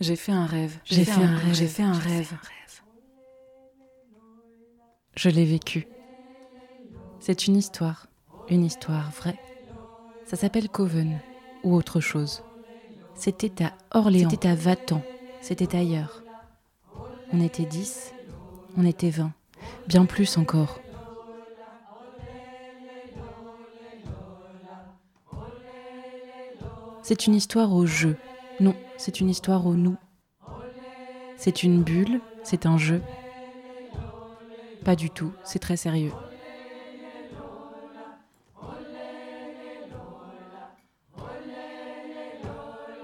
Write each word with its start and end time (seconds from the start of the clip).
J'ai 0.00 0.14
fait 0.14 0.32
un 0.32 0.46
rêve. 0.46 0.78
J'ai 0.84 1.04
fait, 1.04 1.10
un 1.10 1.36
rêve. 1.36 1.54
J'ai 1.54 1.66
fait 1.66 1.82
un 1.82 1.92
rêve. 1.92 2.32
Je 5.16 5.28
l'ai 5.28 5.44
vécu. 5.44 5.88
C'est 7.18 7.48
une 7.48 7.56
histoire. 7.56 8.06
Une 8.48 8.64
histoire 8.64 9.10
vraie. 9.10 9.38
Ça 10.24 10.36
s'appelle 10.36 10.68
Coven 10.68 11.20
ou 11.64 11.74
autre 11.74 12.00
chose. 12.00 12.44
C'était 13.14 13.64
à 13.64 13.72
Orléans. 13.90 14.30
C'était 14.30 14.48
à 14.48 14.54
Vatan. 14.54 15.02
C'était 15.40 15.76
ailleurs. 15.76 16.22
On 17.32 17.40
était 17.40 17.66
dix. 17.66 18.14
On 18.76 18.84
était 18.86 19.10
vingt. 19.10 19.32
Bien 19.88 20.04
plus 20.04 20.38
encore. 20.38 20.80
C'est 27.02 27.26
une 27.26 27.34
histoire 27.34 27.72
au 27.72 27.84
jeu. 27.84 28.16
Non, 28.60 28.74
c'est 28.96 29.20
une 29.20 29.30
histoire 29.30 29.66
au 29.66 29.74
nous. 29.74 29.96
C'est 31.36 31.62
une 31.62 31.84
bulle, 31.84 32.20
c'est 32.42 32.66
un 32.66 32.76
jeu. 32.76 33.00
Pas 34.84 34.96
du 34.96 35.10
tout, 35.10 35.32
c'est 35.44 35.60
très 35.60 35.76
sérieux. 35.76 36.12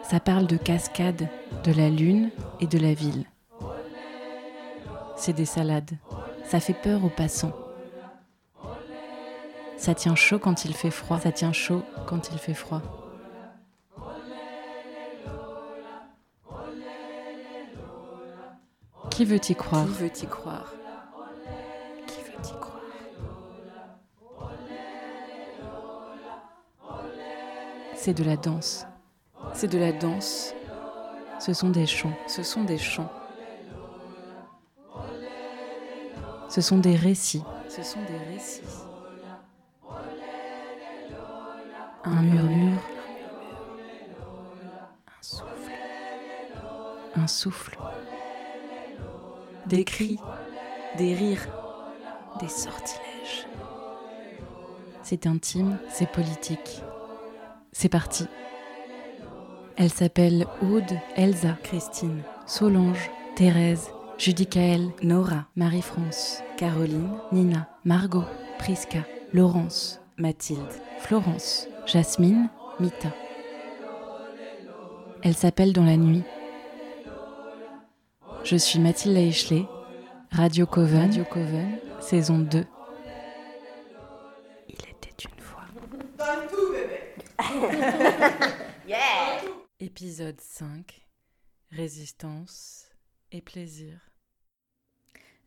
Ça 0.03 0.19
parle 0.19 0.47
de 0.47 0.57
cascades, 0.57 1.29
de 1.63 1.73
la 1.73 1.89
lune 1.89 2.31
et 2.61 2.67
de 2.67 2.79
la 2.79 2.93
ville. 2.93 3.25
C'est 5.17 5.33
des 5.33 5.45
salades. 5.45 5.97
Ça 6.45 6.59
fait 6.59 6.75
peur 6.75 7.05
aux 7.05 7.11
passants. 7.11 7.53
Ça 9.77 9.95
tient 9.95 10.17
chaud 10.17 10.39
quand 10.39 10.65
il 10.65 10.75
fait 10.75 10.91
froid. 10.91 11.21
Ça 11.21 11.31
tient 11.31 11.53
chaud 11.53 11.83
quand 12.07 12.31
il 12.33 12.39
fait 12.39 12.55
froid. 12.55 13.04
Qui 19.15 19.25
veut 19.25 19.39
y 19.49 19.55
croire 19.55 19.87
Qui 19.87 19.93
veut 19.93 20.07
y 20.09 20.27
croire 20.27 20.75
Qui 22.05 22.21
veut 22.21 22.33
y 22.45 22.51
croire 22.59 22.81
C'est 27.95 28.13
de 28.13 28.25
la 28.25 28.37
danse. 28.37 28.87
C'est 29.53 29.69
de 29.69 29.79
la 29.79 29.93
danse. 29.93 30.53
Ce 31.39 31.53
sont 31.53 31.71
des 31.71 31.87
chants. 31.87 32.17
Ce 32.27 32.43
sont 32.43 32.65
des 32.65 32.77
chants. 32.77 33.13
Ce 36.49 36.61
sont 36.61 36.79
des 36.79 36.97
récits. 36.97 37.45
Ce 37.69 37.85
sont 37.85 38.03
des 38.03 38.35
récits. 38.35 38.63
Un 42.03 42.21
murmure. 42.21 42.83
Un 45.07 45.23
souffle. 45.23 45.73
Un 47.15 47.27
souffle 47.29 47.79
des 49.67 49.85
cris, 49.85 50.19
des 50.99 51.15
rires, 51.15 51.49
des 52.41 52.49
sortilèges. 52.49 53.47
C'est 55.03 55.27
intime, 55.27 55.79
c'est 55.91 56.11
politique. 56.11 56.83
C'est 57.73 57.89
parti. 57.89 58.27
Elle 59.77 59.91
s'appelle 59.91 60.47
Aude, 60.63 60.99
Elsa, 61.17 61.57
Christine, 61.63 62.23
Solange, 62.47 63.11
Thérèse, 63.35 63.91
Judicaël, 64.19 64.91
Nora, 65.03 65.47
Marie-France, 65.57 66.43
Caroline, 66.57 67.11
Nina, 67.33 67.69
Margot, 67.85 68.25
Prisca, 68.59 69.01
Laurence, 69.33 70.01
Mathilde, 70.17 70.61
Florence, 71.01 71.69
Jasmine, 71.87 72.49
Mita. 72.79 73.09
Elle 75.23 75.35
s'appelle 75.35 75.73
dans 75.73 75.85
la 75.85 75.97
nuit, 75.97 76.23
je 78.45 78.57
suis 78.57 78.79
Mathilde 78.79 79.17
Eichley, 79.17 79.65
Radio 80.31 80.67
Coven, 80.67 81.01
Radio 81.01 81.25
Coven, 81.25 81.79
saison 82.01 82.39
2. 82.39 82.67
Il 84.69 84.75
était 84.75 85.25
une 85.25 85.41
fois. 85.41 85.63
Donne 86.19 86.47
tout, 86.51 86.73
bébé 86.73 87.15
yeah 88.87 89.41
Épisode 89.81 90.41
5 90.41 91.07
Résistance 91.71 92.91
et 93.33 93.41
plaisir. 93.41 93.99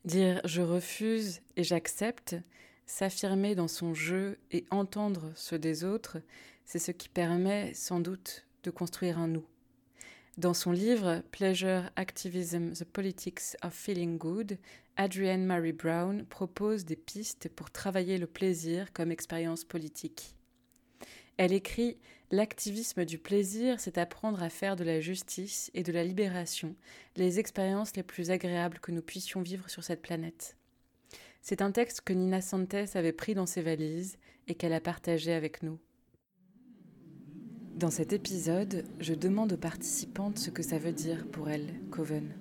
Dire 0.04 0.42
je 0.44 0.64
refuse 0.64 1.42
et 1.56 1.64
j'accepte, 1.64 2.36
s'affirmer 2.88 3.54
dans 3.54 3.68
son 3.68 3.94
jeu 3.94 4.40
et 4.50 4.66
entendre 4.72 5.32
ceux 5.36 5.60
des 5.60 5.84
autres, 5.84 6.18
c'est 6.66 6.80
ce 6.80 6.92
qui 6.92 7.10
permet 7.10 7.74
sans 7.76 8.00
doute 8.00 8.46
de 8.64 8.72
construire 8.72 9.20
un 9.20 9.28
nous. 9.28 9.46
Dans 10.38 10.54
son 10.54 10.72
livre 10.72 11.24
Pleasure 11.32 11.90
Activism 11.96 12.74
The 12.74 12.84
Politics 12.84 13.58
of 13.64 13.74
Feeling 13.74 14.20
Good, 14.20 14.60
Adrienne 14.96 15.44
Mary 15.44 15.72
Brown 15.72 16.28
propose 16.28 16.86
des 16.86 16.96
pistes 16.96 17.50
pour 17.50 17.72
travailler 17.72 18.20
le 18.20 18.28
plaisir 18.28 18.94
comme 18.94 19.12
expérience 19.12 19.64
politique. 19.64 20.36
Elle 21.38 21.54
écrit 21.54 21.98
L'activisme 22.30 23.04
du 23.04 23.18
plaisir, 23.18 23.80
c'est 23.80 23.98
apprendre 23.98 24.44
à 24.44 24.50
faire 24.50 24.76
de 24.76 24.84
la 24.84 25.00
justice 25.00 25.72
et 25.74 25.82
de 25.82 25.92
la 25.92 26.04
libération 26.04 26.76
les 27.16 27.40
expériences 27.40 27.96
les 27.96 28.04
plus 28.04 28.30
agréables 28.30 28.78
que 28.78 28.92
nous 28.92 29.02
puissions 29.02 29.42
vivre 29.42 29.68
sur 29.72 29.84
cette 29.84 30.04
planète. 30.04 30.56
C'est 31.42 31.64
un 31.64 31.72
texte 31.72 32.02
que 32.02 32.14
Nina 32.14 32.42
Santes 32.42 32.96
avait 32.96 33.12
pris 33.12 33.34
dans 33.34 33.48
ses 33.48 33.64
valises 33.64 34.20
et 34.48 34.54
qu'elle 34.54 34.74
a 34.74 34.82
partagé 34.82 35.34
avec 35.34 35.64
nous. 35.64 35.80
Dans 37.78 37.92
cet 37.92 38.12
épisode, 38.12 38.86
je 39.00 39.14
demande 39.14 39.54
aux 39.54 39.58
participantes 39.58 40.40
ce 40.40 40.50
que 40.50 40.64
ça 40.64 40.80
veut 40.80 40.94
dire 40.94 41.28
pour 41.28 41.48
elles, 41.48 41.76
Coven. 41.92 42.34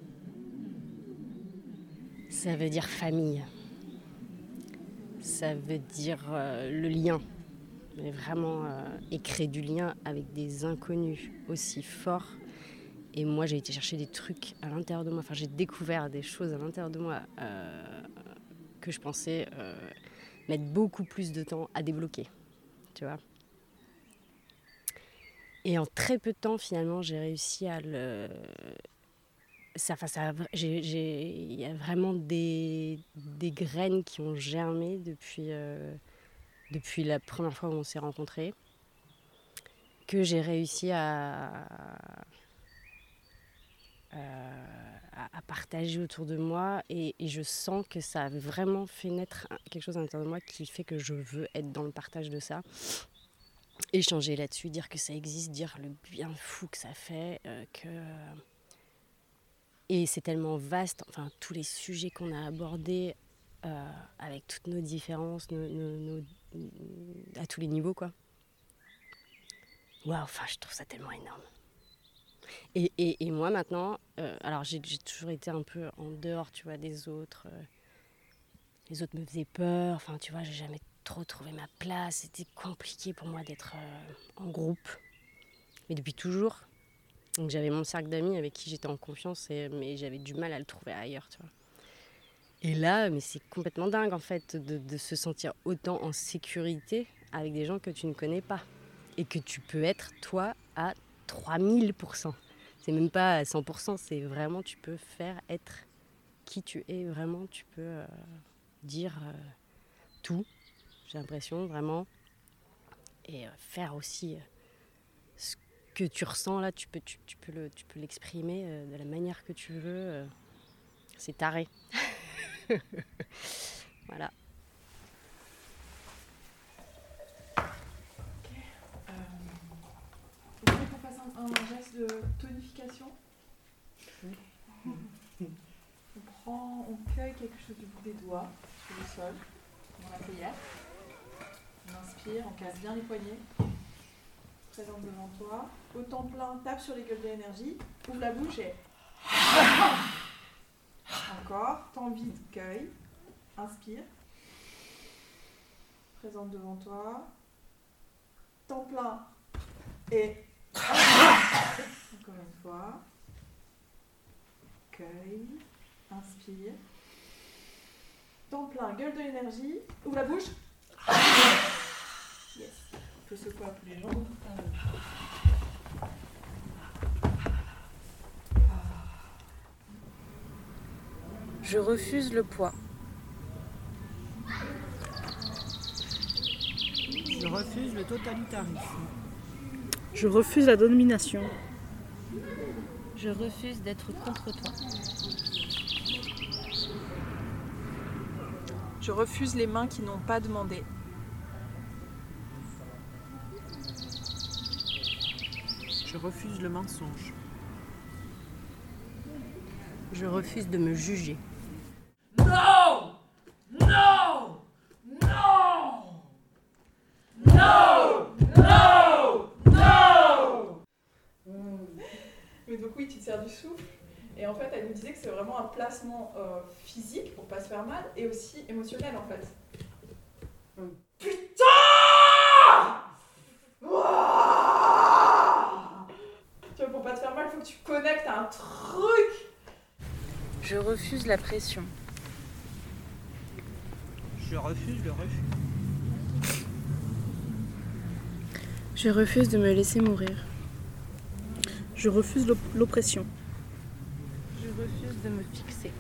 Ça 2.31 2.57
veut 2.57 2.71
dire 2.71 2.87
famille. 2.87 3.45
Ça 5.21 5.55
veut 5.55 5.77
dire 5.93 6.25
euh, 6.31 6.71
le 6.71 6.89
lien. 6.89 7.21
Mais 7.99 8.13
vraiment, 8.13 8.65
euh, 8.65 8.83
et 9.11 9.19
créer 9.19 9.47
du 9.47 9.61
lien 9.61 9.95
avec 10.07 10.33
des 10.33 10.65
inconnus 10.65 11.31
aussi 11.51 11.83
forts. 11.83 12.33
Et 13.13 13.27
moi, 13.27 13.45
j'ai 13.45 13.59
été 13.59 13.75
chercher 13.75 13.99
des 13.99 14.07
trucs 14.07 14.55
à 14.63 14.71
l'intérieur 14.71 15.05
de 15.05 15.11
moi. 15.11 15.19
Enfin, 15.19 15.35
j'ai 15.35 15.49
découvert 15.49 16.09
des 16.09 16.23
choses 16.23 16.55
à 16.55 16.57
l'intérieur 16.57 16.91
de 16.91 16.99
moi 16.99 17.21
euh, 17.43 18.03
que 18.81 18.91
je 18.91 19.01
pensais 19.01 19.47
mettre 20.49 20.65
beaucoup 20.65 21.05
plus 21.05 21.31
de 21.31 21.43
temps 21.43 21.69
à 21.75 21.83
débloquer. 21.83 22.27
Tu 22.95 23.05
vois? 23.05 23.19
Et 25.69 25.79
en 25.79 25.85
très 25.85 26.17
peu 26.21 26.31
de 26.31 26.39
temps, 26.39 26.59
finalement, 26.59 27.03
j'ai 27.03 27.19
réussi 27.19 27.67
à 27.67 27.81
le. 27.81 28.29
Ça, 29.75 29.97
ça, 29.97 30.33
il 30.55 31.55
y 31.55 31.65
a 31.65 31.75
vraiment 31.75 32.15
des, 32.15 33.01
des, 33.17 33.51
graines 33.51 34.05
qui 34.05 34.21
ont 34.21 34.37
germé 34.37 34.99
depuis, 34.99 35.49
euh, 35.51 35.93
depuis 36.71 37.03
la 37.03 37.19
première 37.19 37.53
fois 37.53 37.69
où 37.69 37.73
on 37.73 37.83
s'est 37.83 37.99
rencontrés, 37.99 38.55
que 40.07 40.23
j'ai 40.23 40.41
réussi 40.41 40.93
à, 40.93 41.67
à, 44.13 45.43
partager 45.49 46.01
autour 46.01 46.27
de 46.27 46.37
moi. 46.37 46.85
Et, 46.89 47.17
et, 47.19 47.27
je 47.27 47.43
sens 47.43 47.85
que 47.91 48.01
ça 48.01 48.23
a 48.23 48.29
vraiment 48.29 48.87
fait 48.87 49.11
naître 49.11 49.49
quelque 49.69 49.83
chose 49.83 49.97
à 49.97 50.01
l'intérieur 50.01 50.27
de 50.27 50.31
moi 50.31 50.41
qui 50.41 50.65
fait 50.65 50.85
que 50.85 50.97
je 50.97 51.15
veux 51.15 51.49
être 51.57 51.73
dans 51.73 51.83
le 51.83 51.91
partage 51.91 52.31
de 52.31 52.39
ça 52.39 52.63
échanger 53.93 54.37
là-dessus, 54.37 54.71
dire 54.71 54.89
que 54.89 54.99
ça 54.99 55.13
existe, 55.15 55.51
dire 55.51 55.77
le 55.81 55.91
bien 56.11 56.33
fou 56.35 56.67
que 56.69 56.79
ça 56.79 56.93
fait, 56.95 57.41
euh, 57.47 57.65
que 57.73 57.89
et 59.89 60.07
c'est 60.07 60.21
tellement 60.21 60.57
vaste, 60.57 61.05
enfin 61.09 61.31
tous 61.39 61.55
les 61.55 61.63
sujets 61.63 62.11
qu'on 62.11 62.33
a 62.33 62.47
abordés 62.47 63.15
euh, 63.65 63.91
avec 64.19 64.47
toutes 64.47 64.67
nos 64.67 64.81
différences, 64.81 65.47
à 67.37 67.47
tous 67.47 67.61
les 67.61 67.69
niveaux 67.69 67.95
quoi. 67.95 68.13
Waouh, 70.05 70.23
enfin 70.23 70.45
je 70.49 70.59
trouve 70.59 70.75
ça 70.75 70.85
tellement 70.85 71.13
énorme. 71.13 71.43
Et, 72.75 72.93
et, 72.99 73.31
moi 73.31 73.51
maintenant, 73.51 73.99
euh, 74.21 74.37
alors 74.43 74.63
j'ai 74.63 74.81
toujours 74.81 75.31
été 75.31 75.51
un 75.51 75.63
peu 75.63 75.91
en 75.97 76.11
dehors, 76.11 76.53
tu 76.53 76.65
vois, 76.65 76.77
des 76.77 77.09
autres. 77.09 77.49
les 78.89 79.03
autres 79.03 79.19
me 79.19 79.25
faisaient 79.25 79.47
peur, 79.47 79.97
enfin 79.97 80.19
tu 80.19 80.31
vois, 80.31 80.43
j'ai 80.43 80.53
jamais 80.53 80.79
trop 81.07 81.25
trouvé 81.25 81.53
ma 81.53 81.69
place. 81.79 82.17
C'était 82.17 82.47
compliqué 82.55 83.15
pour 83.15 83.29
moi 83.29 83.43
d'être 83.43 83.73
euh, 83.77 84.43
en 84.45 84.51
groupe. 84.51 84.89
Mais 85.89 85.95
depuis 85.95 86.13
toujours. 86.13 86.61
J'avais 87.49 87.71
mon 87.71 87.85
cercle 87.85 88.09
d'amis 88.09 88.37
avec 88.37 88.55
qui 88.55 88.71
j'étais 88.71 88.89
en 88.89 88.97
confiance, 88.97 89.49
mais 89.51 89.97
j'avais 89.99 90.19
du 90.19 90.33
mal 90.35 90.55
à 90.55 90.59
le 90.59 90.65
trouver 90.65 90.93
ailleurs. 90.93 91.29
Et 92.63 92.75
là, 92.75 93.11
mais 93.11 93.21
c'est 93.21 93.47
complètement 93.51 93.89
dingue 93.89 94.15
en 94.15 94.19
fait 94.19 94.57
de, 94.57 94.79
de, 94.79 94.97
se 94.97 95.17
sentir 95.17 95.53
autant 95.67 96.03
en 96.03 96.13
sécurité 96.13 97.07
avec 97.33 97.53
des 97.53 97.67
gens 97.67 97.79
que 97.79 97.91
tu 97.91 98.07
ne 98.07 98.15
connais 98.15 98.41
pas. 98.41 98.63
Et 99.19 99.27
que 99.27 99.39
tu 99.39 99.61
peux 99.61 99.85
être 99.85 100.13
toi 100.23 100.55
à 100.77 100.95
3000%. 101.29 102.33
C'est 102.81 102.93
même 102.93 103.11
pas 103.11 103.37
à 103.37 103.43
100%, 103.43 103.99
c'est 103.99 104.21
vraiment 104.21 104.63
tu 104.63 104.79
peux 104.79 104.97
faire 104.97 105.41
être 105.51 105.85
qui 106.47 106.63
tu 106.63 106.85
es 106.89 107.05
vraiment, 107.05 107.47
tu 107.49 107.65
peux 107.75 107.83
euh, 107.83 108.07
dire 108.83 109.15
euh, 109.23 109.33
tout 110.23 110.47
j'ai 111.09 111.19
l'impression 111.19 111.67
vraiment. 111.67 112.07
Et 113.27 113.47
euh, 113.47 113.51
faire 113.59 113.95
aussi 113.95 114.37
euh, 114.37 114.41
que 115.97 116.05
tu 116.05 116.25
ressens 116.25 116.61
là, 116.61 116.73
tu 116.73 116.89
peux, 116.89 117.01
tu, 117.01 117.19
peux, 117.41 117.53
le, 117.53 117.71
tu 117.71 117.87
peux 117.87 117.99
l'exprimer 117.99 118.65
euh, 118.67 118.85
de 118.93 118.97
la 118.97 119.07
manière 119.07 119.43
que 119.45 119.55
tu 119.55 119.73
veux. 119.73 119.81
Euh, 119.87 120.27
c'est 121.17 121.39
taré. 121.39 121.69
voilà. 124.07 124.31
Vous 130.67 130.73
voulez 130.73 130.87
qu'on 130.87 130.99
fasse 130.99 131.19
un, 131.19 131.47
geste 131.75 131.97
de 131.97 132.07
tonification? 132.39 133.11
On 136.19 136.21
prend, 136.43 136.87
on 136.89 136.97
cueille 137.15 137.35
quelque 137.35 137.59
chose 137.67 137.77
du 137.77 137.85
bout 137.85 138.03
des 138.03 138.15
doigts 138.15 138.49
sur 138.87 138.97
le 138.97 139.05
sol, 139.05 139.35
dans 140.03 140.09
la 140.11 140.25
cueillère. 140.25 140.55
On 141.89 142.03
inspire, 142.03 142.45
on 142.47 142.53
casse 142.53 142.79
bien 142.81 142.95
les 142.95 143.03
poignets. 143.03 143.39
Présente 144.73 145.03
devant 145.03 145.29
toi. 145.39 145.69
Au 145.95 146.03
temps 146.03 146.25
plein, 146.25 146.61
tape 146.65 146.81
sur 146.81 146.95
les 146.97 147.03
gueules 147.03 147.21
de 147.21 147.29
l'énergie. 147.29 147.79
Ouvre 148.09 148.21
la 148.21 148.33
bouche 148.33 148.59
et. 148.59 148.75
Encore. 151.41 151.91
Temps 151.95 152.11
vide, 152.11 152.37
cueille. 152.51 152.91
Inspire. 153.57 154.03
Présente 156.21 156.51
devant 156.51 156.77
toi. 156.77 157.27
Temps 158.69 158.85
plein. 158.85 159.27
Et. 160.11 160.45
Encore 160.75 162.35
une 162.35 162.63
fois. 162.63 163.01
Cueille. 164.91 165.47
Inspire. 166.11 166.75
Temps 168.51 168.67
plein, 168.67 168.93
gueule 168.93 169.13
de 169.15 169.19
l'énergie. 169.19 169.79
Ouvre 170.05 170.17
la 170.17 170.25
bouche. 170.25 170.51
Yes. 171.09 172.71
On 172.95 173.29
peut 173.29 173.37
secouer 173.37 173.67
un 173.67 173.69
peu 173.69 173.87
les 173.87 174.01
jambes. 174.01 174.27
Je 181.63 181.79
refuse 181.79 182.33
le 182.33 182.43
poids. 182.43 182.73
Je 187.29 187.47
refuse 187.47 187.95
le 187.95 188.05
totalitarisme. 188.05 188.77
Je 190.15 190.27
refuse 190.29 190.67
la 190.67 190.77
domination. 190.77 191.43
Je 193.17 193.29
refuse 193.31 193.83
d'être 193.83 194.07
contre 194.25 194.53
toi. 194.53 194.73
Je 199.01 199.13
refuse 199.13 199.55
les 199.55 199.67
mains 199.67 199.87
qui 199.87 200.03
n'ont 200.03 200.19
pas 200.19 200.41
demandé. 200.41 200.83
Je 206.17 206.23
refuse 206.23 206.63
le 206.63 206.71
mensonge. 206.71 207.35
Je 210.15 210.25
refuse 210.25 210.67
de 210.67 210.79
me 210.79 210.95
juger. 210.95 211.37
Non 212.39 213.13
Non 213.79 214.57
Non 215.05 216.07
Non 217.45 218.27
Non 218.57 219.51
Non 219.67 220.79
Mais 222.67 222.79
donc 222.79 222.93
oui, 222.97 223.09
tu 223.09 223.19
te 223.19 223.25
sers 223.25 223.45
du 223.45 223.51
souffle. 223.51 223.85
Et 224.39 224.47
en 224.47 224.55
fait, 224.55 224.71
elle 224.73 224.87
nous 224.87 224.95
disait 224.95 225.13
que 225.13 225.19
c'est 225.19 225.29
vraiment 225.29 225.59
un 225.59 225.65
placement 225.65 226.33
euh, 226.39 226.63
physique 226.83 227.35
pour 227.35 227.45
pas 227.45 227.61
se 227.61 227.69
faire 227.69 227.85
mal 227.85 228.05
et 228.17 228.27
aussi 228.27 228.65
émotionnel 228.71 229.15
en 229.19 229.29
fait. 229.29 229.47
Putain 231.19 231.65
Tu 236.77 236.83
vois, 236.83 236.91
pour 236.93 237.01
pas 237.01 237.13
te 237.13 237.21
faire 237.21 237.35
mal, 237.35 237.47
il 237.47 237.51
faut 237.53 237.56
que 237.56 237.56
tu 237.67 237.77
connectes 237.85 238.27
à 238.27 238.43
un 238.43 238.45
truc. 238.45 240.07
Je 240.63 240.77
refuse 240.77 241.27
la 241.27 241.39
pression. 241.39 241.83
Je 244.51 244.57
refuse 244.57 245.05
le 245.05 245.11
refus. 245.13 246.57
Je 248.95 249.11
refuse 249.11 249.49
de 249.49 249.59
me 249.59 249.73
laisser 249.73 250.01
mourir. 250.01 250.45
Je 251.95 252.09
refuse 252.09 252.47
l'oppression 252.75 253.27
refuse 254.79 255.23
de 255.23 255.29
me 255.31 255.43
fixer. 255.43 255.91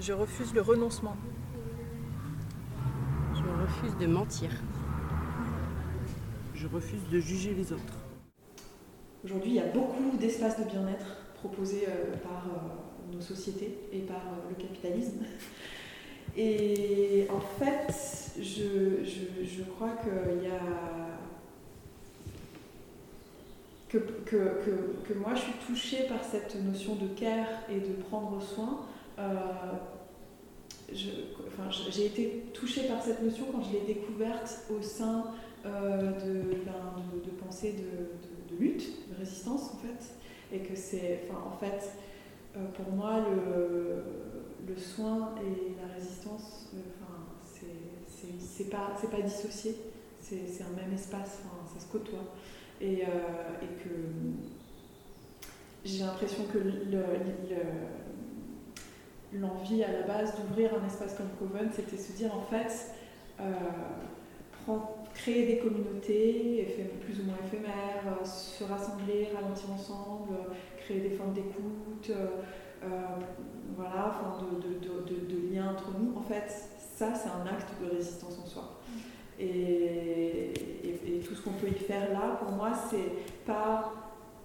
Je 0.00 0.12
refuse 0.12 0.54
le 0.54 0.62
renoncement. 0.62 1.16
Je 3.34 3.62
refuse 3.62 3.96
de 3.98 4.06
mentir. 4.06 4.50
Je 6.54 6.66
refuse 6.66 7.02
de 7.10 7.20
juger 7.20 7.54
les 7.54 7.72
autres. 7.72 8.05
Aujourd'hui, 9.24 9.52
il 9.52 9.56
y 9.56 9.60
a 9.60 9.66
beaucoup 9.66 10.16
d'espaces 10.18 10.58
de 10.58 10.64
bien-être 10.64 11.16
proposés 11.34 11.84
euh, 11.88 12.16
par 12.22 12.46
euh, 12.46 13.14
nos 13.14 13.20
sociétés 13.20 13.78
et 13.92 14.00
par 14.00 14.16
euh, 14.16 14.50
le 14.50 14.54
capitalisme. 14.54 15.24
Et 16.38 17.26
en 17.30 17.40
fait, 17.40 17.90
je, 18.36 19.02
je, 19.04 19.42
je 19.42 19.62
crois 19.62 19.92
qu'il 20.02 20.42
y 20.46 20.52
a 20.52 20.60
que, 23.88 23.96
que, 23.96 24.62
que, 25.08 25.14
moi 25.14 25.34
je 25.34 25.40
suis 25.40 25.52
touchée 25.66 26.02
par 26.06 26.22
cette 26.22 26.62
notion 26.62 26.96
de 26.96 27.06
care 27.18 27.62
et 27.70 27.80
de 27.80 27.94
prendre 28.02 28.42
soin. 28.42 28.80
J'ai 30.92 32.04
été 32.04 32.44
touchée 32.52 32.82
par 32.82 33.02
cette 33.02 33.22
notion 33.22 33.46
quand 33.50 33.62
je 33.62 33.72
l'ai 33.72 33.94
découverte 33.94 34.66
au 34.68 34.82
sein 34.82 35.24
de, 35.64 35.70
ben, 35.70 36.92
de, 37.14 37.30
de, 37.30 38.35
lutte, 38.54 39.10
de 39.10 39.18
résistance 39.18 39.70
en 39.74 39.78
fait. 39.78 40.14
Et 40.52 40.60
que 40.60 40.76
c'est, 40.76 41.22
enfin, 41.28 41.40
en 41.46 41.58
fait, 41.58 41.90
euh, 42.56 42.66
pour 42.76 42.92
moi, 42.92 43.24
le, 44.66 44.76
soin 44.76 45.34
et 45.40 45.74
la 45.80 45.94
résistance, 45.94 46.70
enfin, 47.00 47.24
c'est 48.38 48.70
pas, 48.70 48.92
pas 49.10 49.22
dissocié, 49.22 49.74
c'est 50.20 50.62
un 50.62 50.76
même 50.76 50.92
espace, 50.94 51.40
ça 51.74 51.80
se 51.80 51.90
côtoie. 51.90 52.34
Et, 52.80 53.02
euh, 53.02 53.08
et 53.62 53.82
que 53.82 53.88
j'ai 55.84 56.04
l'impression 56.04 56.44
que 56.52 56.58
l'envie 59.32 59.82
à 59.82 59.92
la 59.92 60.02
base 60.02 60.34
d'ouvrir 60.36 60.72
un 60.74 60.86
espace 60.86 61.14
comme 61.14 61.30
Coven, 61.38 61.70
c'était 61.74 61.96
se 61.96 62.12
dire 62.12 62.34
en 62.34 62.42
fait, 62.42 62.90
euh, 63.40 63.52
créer 65.16 65.46
des 65.46 65.58
communautés 65.58 66.66
plus 67.04 67.20
ou 67.20 67.24
moins 67.24 67.36
éphémères, 67.44 68.04
euh, 68.06 68.24
se 68.24 68.64
rassembler, 68.64 69.28
ralentir 69.34 69.70
ensemble, 69.72 70.34
créer 70.78 71.00
des 71.00 71.10
formes 71.10 71.32
d'écoute, 71.32 72.10
voilà, 73.76 74.08
enfin 74.08 74.38
de, 74.60 75.54
liens 75.54 75.70
entre 75.72 75.90
nous. 75.98 76.16
En 76.16 76.22
fait, 76.22 76.50
ça, 76.78 77.14
c'est 77.14 77.28
un 77.28 77.46
acte 77.46 77.68
de 77.82 77.96
résistance 77.96 78.38
en 78.42 78.46
soi. 78.46 78.80
Et, 79.38 80.52
tout 81.26 81.34
ce 81.34 81.42
qu'on 81.42 81.52
peut 81.52 81.68
y 81.68 81.74
faire 81.74 82.12
là, 82.12 82.38
pour 82.40 82.52
moi, 82.52 82.70
c'est 82.88 83.44
pas 83.44 83.92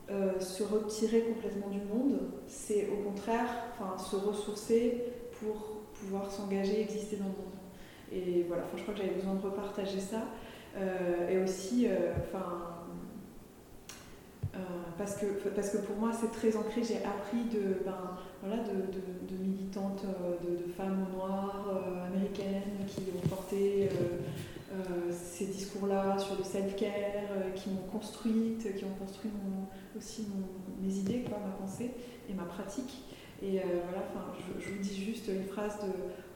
euh, 0.09 0.39
se 0.39 0.63
retirer 0.63 1.21
complètement 1.21 1.69
du 1.69 1.79
monde, 1.79 2.19
c'est 2.47 2.89
au 2.89 3.03
contraire 3.07 3.47
se 3.97 4.15
ressourcer 4.15 5.03
pour 5.39 5.81
pouvoir 5.93 6.29
s'engager, 6.31 6.81
exister 6.81 7.17
dans 7.17 7.25
le 7.25 7.31
monde. 7.31 7.61
Et 8.11 8.43
voilà, 8.47 8.63
je 8.75 8.81
crois 8.81 8.93
que 8.93 8.99
j'avais 8.99 9.13
besoin 9.13 9.35
de 9.35 9.41
repartager 9.41 9.99
ça. 9.99 10.23
Euh, 10.77 11.29
et 11.29 11.43
aussi, 11.43 11.87
euh, 11.87 12.13
enfin, 12.21 12.67
parce, 14.97 15.15
que, 15.15 15.25
parce 15.49 15.71
que 15.71 15.77
pour 15.77 15.95
moi 15.97 16.11
c'est 16.13 16.31
très 16.31 16.55
ancré, 16.55 16.83
j'ai 16.83 16.97
appris 16.97 17.43
de, 17.51 17.83
ben, 17.83 18.17
voilà, 18.41 18.63
de, 18.63 19.35
de, 19.35 19.43
militantes, 19.43 20.05
de, 20.05 20.71
femmes 20.73 21.07
noires 21.13 21.67
américaines 22.07 22.85
qui 22.87 23.01
ont 23.17 23.27
porté 23.27 23.89
euh, 24.71 25.11
ces 25.11 25.47
discours-là 25.47 26.17
sur 26.17 26.37
le 26.37 26.45
self-care 26.45 26.91
euh, 27.31 27.51
qui 27.51 27.71
m'ont 27.71 27.87
construite, 27.91 28.73
qui 28.77 28.85
ont 28.85 28.95
construit 28.97 29.31
aussi 29.97 30.27
mes 30.81 30.93
idées, 30.93 31.25
quoi, 31.27 31.39
ma 31.45 31.51
pensée 31.51 31.91
et 32.29 32.33
ma 32.33 32.43
pratique. 32.43 33.03
Et 33.43 33.59
euh, 33.59 33.63
voilà, 33.89 34.05
je, 34.39 34.63
je, 34.63 34.71
vous 34.71 34.81
dis 34.81 35.03
juste 35.03 35.27
une 35.27 35.43
phrase 35.43 35.77
de 35.81 35.91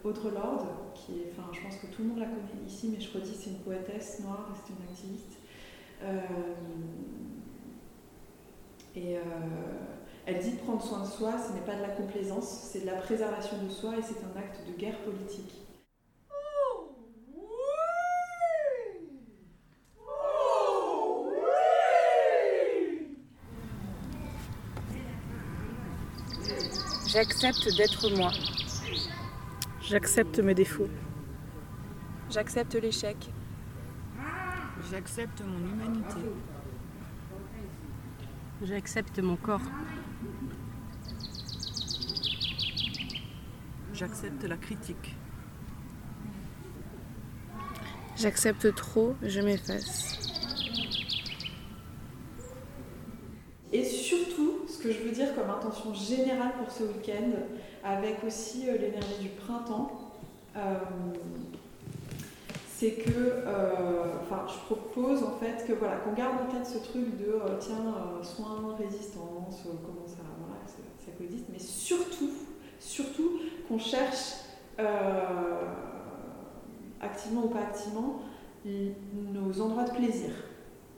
Audre 0.05 0.29
Lorde, 0.29 0.67
qui 0.93 1.13
est, 1.13 1.31
enfin, 1.31 1.49
je 1.51 1.61
pense 1.61 1.77
que 1.77 1.87
tout 1.87 2.03
le 2.03 2.09
monde 2.09 2.19
la 2.19 2.27
connaît 2.27 2.65
ici, 2.67 2.89
mais 2.93 3.01
je 3.01 3.11
redis, 3.11 3.35
c'est 3.35 3.49
une 3.49 3.59
poétesse 3.59 4.19
noire 4.19 4.47
c'est 4.53 4.71
une 4.71 4.83
activiste. 4.87 5.33
et 8.95 9.17
elle 10.27 10.39
dit 10.39 10.51
prendre 10.57 10.83
soin 10.83 11.01
de 11.01 11.07
soi, 11.07 11.33
ce 11.37 11.53
n'est 11.53 11.65
pas 11.65 11.75
de 11.75 11.81
la 11.81 11.89
complaisance, 11.89 12.69
c'est 12.71 12.81
de 12.81 12.85
la 12.85 12.97
préservation 12.97 13.57
de 13.63 13.69
soi 13.69 13.97
et 13.97 14.01
c'est 14.01 14.23
un 14.23 14.39
acte 14.39 14.59
de 14.67 14.73
guerre 14.79 14.99
politique. 14.99 15.53
J'accepte 27.07 27.77
d'être 27.77 28.09
moi. 28.17 28.31
J'accepte 29.87 30.39
mes 30.39 30.55
défauts. 30.55 30.89
J'accepte 32.31 32.73
l'échec. 32.73 33.17
J'accepte 34.89 35.43
mon 35.45 35.59
humanité. 35.59 36.21
J'accepte 38.63 39.19
mon 39.19 39.35
corps. 39.35 39.61
J'accepte 43.93 44.43
la 44.45 44.57
critique. 44.57 45.15
J'accepte 48.15 48.73
trop, 48.73 49.15
je 49.21 49.41
m'efface. 49.41 50.17
Et 53.71 53.83
surtout, 53.83 54.65
ce 54.67 54.81
que 54.81 54.91
je 54.91 55.03
veux 55.03 55.11
dire 55.11 55.35
comme 55.35 55.51
générale 55.93 56.53
pour 56.59 56.71
ce 56.71 56.83
week-end, 56.83 57.31
avec 57.83 58.23
aussi 58.25 58.69
euh, 58.69 58.77
l'énergie 58.77 59.19
du 59.21 59.29
printemps, 59.29 59.91
euh, 60.57 60.75
c'est 62.75 62.91
que, 62.91 63.11
euh, 63.11 64.13
je 64.47 64.73
propose 64.73 65.23
en 65.23 65.37
fait 65.37 65.65
que 65.65 65.73
voilà, 65.73 65.97
qu'on 65.97 66.13
garde 66.13 66.35
en 66.41 66.51
tête 66.51 66.65
ce 66.65 66.77
truc 66.77 67.17
de 67.17 67.39
tiens, 67.59 67.95
soins, 68.21 68.75
résistance, 68.77 69.63
comment 69.63 70.05
ça, 70.05 70.23
voilà, 70.39 70.61
ça, 70.65 71.11
coexiste, 71.17 71.45
mais 71.51 71.59
surtout, 71.59 72.31
surtout 72.79 73.39
qu'on 73.67 73.79
cherche 73.79 74.41
activement 76.99 77.45
ou 77.45 77.49
pas 77.49 77.61
activement 77.61 78.19
nos 78.65 79.61
endroits 79.61 79.85
de 79.85 79.91
plaisir. 79.91 80.31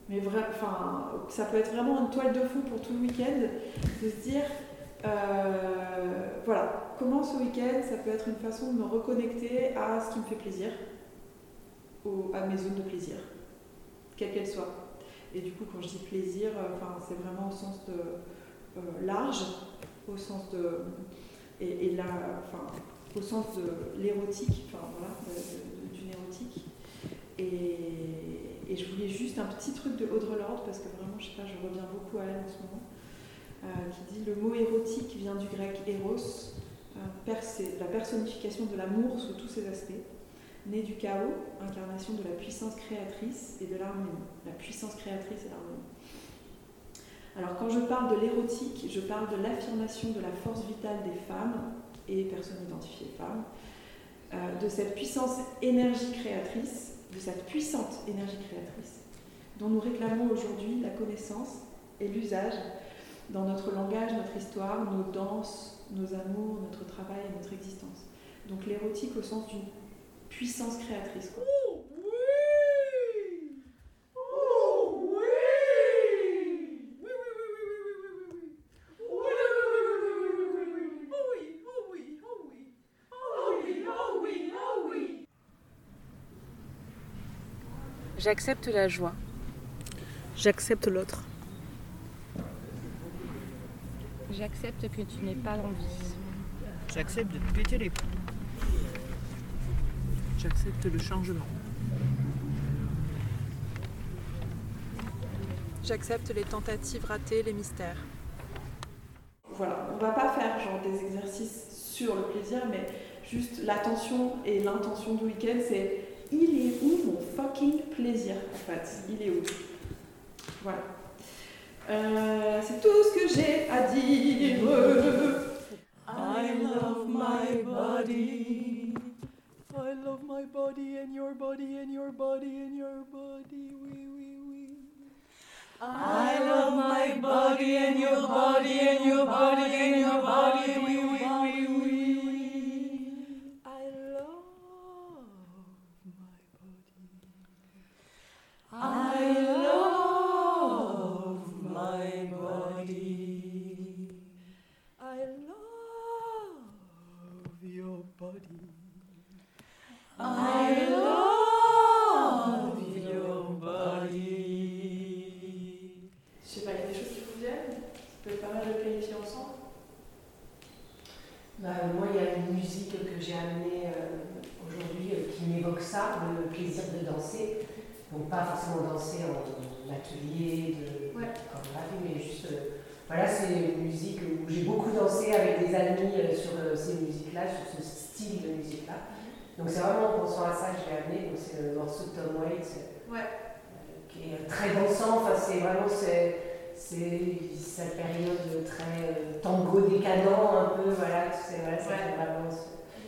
Mais 0.10 0.20
vrai, 0.20 0.42
enfin, 0.50 1.12
ça 1.30 1.46
peut 1.46 1.58
être 1.58 1.74
vraiment 1.74 2.02
une 2.02 2.10
toile 2.10 2.32
de 2.32 2.40
fond 2.40 2.62
pour 2.62 2.82
tout 2.82 2.94
le 2.94 3.00
week-end, 3.00 3.48
de 4.02 4.10
se 4.10 4.30
dire, 4.30 4.44
voilà, 5.04 6.96
comment 6.98 7.24
ce 7.24 7.38
week-end, 7.38 7.82
ça 7.88 7.98
peut 7.98 8.10
être 8.10 8.28
une 8.28 8.36
façon 8.36 8.74
de 8.74 8.80
me 8.80 8.86
reconnecter 8.86 9.76
à 9.76 10.00
ce 10.00 10.14
qui 10.14 10.20
me 10.20 10.26
fait 10.26 10.36
plaisir, 10.36 10.72
à 12.34 12.46
mes 12.46 12.58
zones 12.58 12.76
de 12.76 12.82
plaisir, 12.82 13.18
quelles 14.16 14.34
qu'elles 14.34 14.48
soient. 14.48 14.88
Et 15.34 15.42
du 15.42 15.52
coup, 15.52 15.66
quand 15.72 15.82
je 15.82 15.90
dis 15.90 16.00
plaisir, 16.00 16.52
euh, 16.58 16.78
c'est 17.08 17.16
vraiment 17.16 17.50
au 17.50 17.52
sens 17.52 17.86
de 17.86 17.94
euh, 17.94 19.06
large, 19.06 19.44
au 20.08 20.16
sens 20.16 20.52
de 20.52 20.84
l'érotique, 23.98 24.66
enfin 24.68 24.86
voilà, 24.98 25.14
d'une 25.94 26.10
érotique. 26.10 26.66
Et, 27.38 28.76
je 28.76 28.86
voulais 28.94 29.08
juste 29.08 29.40
un 29.40 29.46
petit 29.46 29.72
truc 29.72 29.96
de 29.96 30.06
Audre 30.06 30.36
Lorde, 30.38 30.66
parce 30.66 30.80
que 30.80 30.90
vraiment, 30.98 31.18
je 31.18 31.26
sais 31.26 31.36
pas, 31.38 31.46
je 31.48 31.68
reviens 31.68 31.86
beaucoup 31.92 32.18
à 32.20 32.24
elle 32.26 32.44
en 32.44 32.48
ce 32.48 32.58
moment, 32.64 32.84
euh, 32.84 32.87
qui 33.92 34.14
dit 34.14 34.26
le 34.26 34.36
mot 34.36 34.54
érotique 34.54 35.16
vient 35.18 35.36
du 35.36 35.48
grec 35.48 35.82
eros, 35.88 36.16
euh, 36.98 37.34
la 37.80 37.86
personnification 37.86 38.66
de 38.66 38.76
l'amour 38.76 39.20
sous 39.20 39.34
tous 39.34 39.48
ses 39.48 39.68
aspects, 39.68 39.92
né 40.66 40.82
du 40.82 40.96
chaos, 40.96 41.34
incarnation 41.62 42.14
de 42.14 42.24
la 42.24 42.36
puissance 42.36 42.76
créatrice 42.76 43.58
et 43.62 43.66
de 43.66 43.78
l'harmonie. 43.78 44.24
La 44.46 44.54
puissance 44.54 44.96
créatrice 44.96 45.46
et 45.46 45.50
l'harmonie. 45.50 45.84
Alors 47.38 47.58
quand 47.58 47.70
je 47.70 47.80
parle 47.80 48.16
de 48.16 48.22
l'érotique, 48.22 48.88
je 48.90 49.00
parle 49.02 49.30
de 49.30 49.42
l'affirmation 49.42 50.12
de 50.12 50.22
la 50.22 50.32
force 50.44 50.66
vitale 50.66 51.04
des 51.04 51.20
femmes 51.28 51.74
et 52.08 52.24
personnes 52.24 52.64
identifiées 52.68 53.12
femmes, 53.18 53.44
euh, 54.34 54.60
de 54.62 54.70
cette 54.70 54.96
puissance 54.96 55.38
énergie 55.62 56.12
créatrice 56.12 56.94
de 57.14 57.20
cette 57.20 57.46
puissante 57.46 58.00
énergie 58.08 58.38
créatrice 58.50 59.02
dont 59.60 59.70
nous 59.70 59.80
réclamons 59.80 60.30
aujourd'hui 60.32 60.80
la 60.82 60.90
connaissance 60.90 61.62
et 62.00 62.08
l'usage 62.08 62.54
dans 63.30 63.46
notre 63.46 63.72
langage, 63.72 64.14
notre 64.14 64.36
histoire, 64.38 64.92
nos 64.92 65.04
danses, 65.12 65.86
nos 65.92 66.14
amours, 66.14 66.62
notre 66.62 66.86
travail 66.86 67.20
et 67.30 67.36
notre 67.36 67.54
existence. 67.54 68.06
Donc 68.50 68.66
l'érotique 68.66 69.16
au 69.18 69.22
sens 69.22 69.48
d'une 69.48 69.66
puissance 70.30 70.78
créatrice. 70.78 71.32
J'accepte 88.18 88.68
la 88.68 88.88
joie. 88.90 89.14
J'accepte 90.36 90.88
l'autre. 90.88 91.24
J'accepte 94.38 94.88
que 94.90 95.02
tu 95.02 95.26
n'es 95.26 95.34
pas 95.34 95.58
l'envie. 95.58 96.14
J'accepte 96.94 97.34
de 97.34 97.40
te 97.40 97.54
péter 97.56 97.80
les 97.80 97.90
plombs. 97.90 98.08
J'accepte 100.38 100.86
le 100.86 101.00
changement. 101.00 101.46
J'accepte 105.84 106.32
les 106.36 106.44
tentatives 106.44 107.04
ratées, 107.06 107.42
les 107.42 107.54
mystères. 107.54 107.98
Voilà, 109.56 109.90
on 109.92 109.98
va 109.98 110.12
pas 110.12 110.30
faire 110.34 110.60
genre 110.60 110.82
des 110.84 111.04
exercices 111.04 111.70
sur 111.72 112.14
le 112.16 112.24
plaisir, 112.24 112.62
mais 112.70 112.88
juste 113.28 113.64
l'attention 113.64 114.36
et 114.46 114.60
l'intention 114.60 115.16
du 115.16 115.26
week-end, 115.26 115.58
c'est 115.68 116.10
il 116.32 116.68
est 116.68 116.84
où 116.84 117.12
mon 117.12 117.20
fucking 117.36 117.82
plaisir 117.96 118.36
en 118.54 118.58
fait? 118.58 119.04
Il 119.10 119.20
est 119.20 119.32
où? 119.32 119.42
Voilà. 120.62 120.97
Euh, 121.90 122.62
c'est 122.64 122.82
tout 122.82 123.04
ce 123.04 123.14
que 123.16 123.28
j'ai 123.34 123.70
à 123.70 123.84
dire. 123.84 124.60
I 126.10 126.54
love 126.62 127.08
my 127.08 127.64
body. 127.64 128.94
I 129.74 129.94
love 130.04 130.22
my 130.28 130.44
body 130.54 130.98
and 130.98 131.14
your 131.14 131.34
body 131.34 131.78
and 131.78 131.94
your 131.94 132.12
body 132.12 132.48
and 132.48 132.78
your 132.78 133.06
body. 133.10 133.74
Oui, 133.82 134.08
oui, 134.16 134.38
oui. 134.50 134.70
I 135.80 136.40
love 136.44 136.76
my 136.76 137.22
body 137.22 137.78
and 137.78 138.00
your 138.00 138.28
body 138.28 138.80
and 138.80 139.06
your 139.06 139.26
body 139.26 139.64
and 139.64 140.00
your 140.02 140.22
body. 140.22 140.74
Oui, 140.86 140.98
oui, 140.98 141.22
oui, 141.42 141.68
oui. 141.70 142.42
I 143.66 143.90
love 144.12 144.44
my 146.04 146.20
body. 146.20 146.52
I 148.74 149.42
love 149.42 149.67
body. 158.28 158.60
I 160.20 160.90
love 160.90 162.18
your 162.98 163.44
body. 163.54 164.50
Je 166.44 166.50
sais 166.50 166.62
pas, 166.66 166.72
il 166.72 166.80
y 166.80 166.84
a 166.84 166.88
des 166.88 166.94
choses 166.94 167.14
qui 167.14 167.22
vous 167.22 167.40
viennent 167.40 167.78
peut 168.24 168.32
être 168.32 168.42
pas 168.42 168.54
mal 168.54 168.68
de 168.68 168.74
planifier 168.82 169.16
ensemble 169.16 169.54
bah, 171.60 171.70
Moi, 171.96 172.08
il 172.14 172.16
y 172.16 172.20
a 172.20 172.36
une 172.36 172.54
musique 172.56 172.92
que 172.92 173.22
j'ai 173.22 173.34
amenée 173.34 173.86
euh, 173.86 174.26
aujourd'hui 174.68 175.12
euh, 175.14 175.32
qui 175.32 175.46
m'évoque 175.46 175.82
ça, 175.82 176.20
le 176.38 176.48
plaisir 176.50 176.84
de 176.94 177.06
danser. 177.06 177.68
Donc 178.12 178.30
pas 178.30 178.44
forcément 178.44 178.94
danser 178.94 179.20
en, 179.26 179.92
atelier, 179.94 180.78
de, 180.80 180.86
comme 181.14 181.24
on 181.24 182.04
mais 182.04 182.22
juste... 182.22 182.48
Euh, 182.52 182.87
voilà, 183.08 183.28
c'est 183.28 183.54
une 183.54 183.84
musique 183.84 184.20
où 184.22 184.50
j'ai 184.50 184.64
beaucoup 184.64 184.92
dansé 184.92 185.34
avec 185.34 185.60
des 185.60 185.74
amis 185.74 186.12
euh, 186.16 186.36
sur 186.36 186.52
euh, 186.60 186.76
ces 186.76 186.96
musiques-là, 187.06 187.42
sur 187.48 187.80
ce 187.80 187.88
style 187.88 188.42
de 188.42 188.48
musique-là. 188.50 188.96
Donc 189.58 189.70
c'est 189.70 189.80
vraiment 189.80 190.16
en 190.16 190.20
pensant 190.20 190.44
à 190.44 190.54
ça 190.54 190.68
que 190.72 190.82
je 190.84 190.90
l'ai 190.92 190.98
amené. 190.98 191.30
Donc 191.30 191.40
c'est 191.40 191.62
le 191.62 191.74
morceau 191.74 192.06
de 192.06 192.10
Tom 192.10 192.42
Waits, 192.42 192.68
qui 194.10 194.20
est 194.34 194.48
très 194.48 194.70
dansant. 194.70 195.18
Enfin, 195.22 195.34
c'est 195.36 195.60
vraiment 195.60 195.88
c'est, 195.88 196.36
cette 196.76 197.98
période 197.98 198.66
très 198.66 199.40
tango 199.42 199.82
décadent 199.82 200.28
un 200.28 200.70
peu. 200.76 200.92
Voilà, 200.92 201.32
c'est, 201.32 201.62
voilà, 201.62 201.80
ça 201.80 201.96
vraiment. 202.16 202.50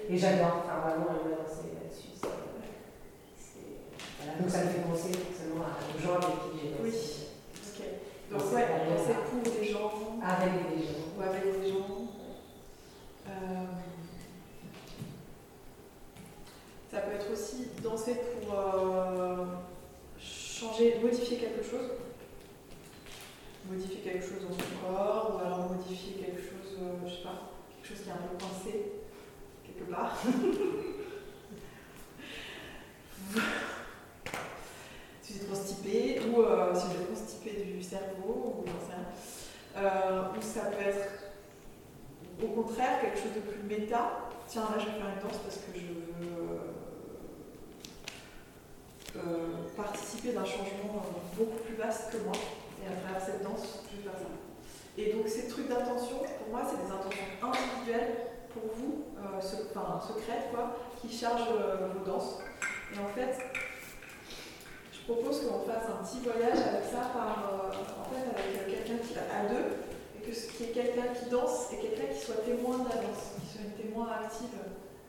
Et 0.09 0.17
j'adore, 0.17 0.63
enfin 0.65 0.89
vraiment, 0.89 1.05
il 1.23 1.29
m'a 1.29 1.35
dansé 1.37 1.69
là-dessus. 1.75 2.09
Donc 4.39 4.49
ça 4.49 4.63
me 4.63 4.69
fait 4.69 4.81
penser 4.81 5.11
forcément 5.13 5.65
aux 5.65 6.01
gens 6.01 6.15
avec 6.15 6.35
qui 6.39 6.59
j'ai 6.61 6.73
Oui. 6.81 6.93
Ok. 7.67 7.85
Donc 8.31 8.53
ouais, 8.53 8.65
c'est 9.05 9.13
pour 9.13 9.53
des 9.53 9.67
gens. 9.67 9.91
Avec 10.23 10.53
des 10.69 10.83
gens. 10.83 11.05
Ou 11.17 11.21
avec 11.21 11.61
des 11.61 11.69
gens. 11.69 11.87
Euh, 13.27 13.65
ça 16.91 16.97
peut 17.01 17.08
être 17.19 17.31
aussi 17.33 17.67
danser 17.83 18.15
pour 18.15 18.53
euh, 18.57 19.45
changer, 20.17 20.99
modifier 21.01 21.37
quelque 21.37 21.63
chose. 21.63 21.91
Modifier 23.69 23.97
quelque 23.97 24.23
chose 24.23 24.41
dans 24.47 24.55
son 24.55 24.63
corps, 24.81 25.35
ou 25.35 25.39
alors 25.45 25.69
modifier 25.69 26.13
quelque 26.13 26.41
chose, 26.41 26.77
euh, 26.81 26.93
je 27.05 27.11
sais 27.11 27.23
pas, 27.23 27.51
quelque 27.69 27.87
chose 27.87 28.03
qui 28.03 28.09
est 28.09 28.13
un 28.13 28.17
peu 28.17 28.37
coincé, 28.37 28.93
quelque 29.63 29.91
part. 29.91 30.17
si 35.21 35.33
vous 35.33 35.39
êtes 35.41 35.49
constipé, 35.49 36.21
ou 36.21 36.41
euh, 36.41 36.73
si 36.73 36.85
vous 36.87 36.93
êtes 36.93 37.09
constipé 37.09 37.51
du 37.63 37.83
cerveau, 37.83 38.55
ou, 38.57 38.63
euh, 39.77 40.23
ou 40.35 40.41
ça 40.41 40.61
peut 40.61 40.81
être 40.83 41.07
au 42.41 42.47
contraire 42.47 43.01
quelque 43.01 43.17
chose 43.17 43.33
de 43.35 43.41
plus 43.41 43.61
méta. 43.63 44.29
Tiens, 44.47 44.63
là 44.71 44.79
je 44.79 44.85
vais 44.85 44.93
faire 44.93 45.09
une 45.15 45.21
danse 45.21 45.37
parce 45.43 45.57
que 45.57 45.71
je 45.75 45.81
veux 45.85 46.78
participer 49.75 50.33
d'un 50.33 50.45
changement 50.45 51.03
beaucoup 51.37 51.59
plus 51.65 51.75
vaste 51.75 52.11
que 52.11 52.17
moi. 52.17 52.35
Et 52.83 52.87
à 52.87 52.95
travers 53.01 53.21
cette 53.21 53.43
danse, 53.43 53.83
je 53.91 53.97
vais 53.97 54.03
faire 54.03 54.19
ça. 54.19 54.29
Et 54.97 55.13
donc 55.13 55.27
ces 55.27 55.47
trucs 55.47 55.69
d'intention, 55.69 56.17
pour 56.19 56.49
moi, 56.51 56.61
c'est 56.67 56.85
des 56.85 56.91
intentions 56.91 57.23
individuelles 57.41 58.29
pour 58.53 58.63
vous, 58.75 59.05
euh, 59.17 59.39
enfin 59.39 60.01
secrètes, 60.05 60.51
quoi, 60.53 60.75
qui 60.99 61.09
chargent 61.15 61.53
euh, 61.55 61.87
vos 61.93 62.05
danses. 62.05 62.39
Et 62.93 62.99
en 62.99 63.07
fait, 63.09 63.37
je 64.91 65.13
propose 65.13 65.41
qu'on 65.41 65.63
fasse 65.69 65.85
un 65.87 66.03
petit 66.03 66.19
voyage 66.19 66.57
avec 66.57 66.83
ça 66.91 67.11
par, 67.13 67.71
en 67.71 68.09
fait, 68.11 68.27
avec 68.27 68.67
quelqu'un 68.67 69.03
qui 69.03 69.13
à 69.17 69.47
deux, 69.47 69.77
et 70.17 70.25
que 70.25 70.31
qu'il 70.31 70.65
y 70.65 70.69
ait 70.69 70.73
quelqu'un 70.73 71.13
qui 71.13 71.29
danse 71.29 71.71
et 71.73 71.77
quelqu'un 71.77 72.13
qui 72.13 72.19
soit 72.19 72.43
témoin 72.45 72.79
de 72.79 72.89
la 72.89 72.95
danse, 72.95 73.39
qui 73.39 73.47
soit 73.47 73.65
une 73.65 73.85
témoin 73.85 74.09
active. 74.21 74.57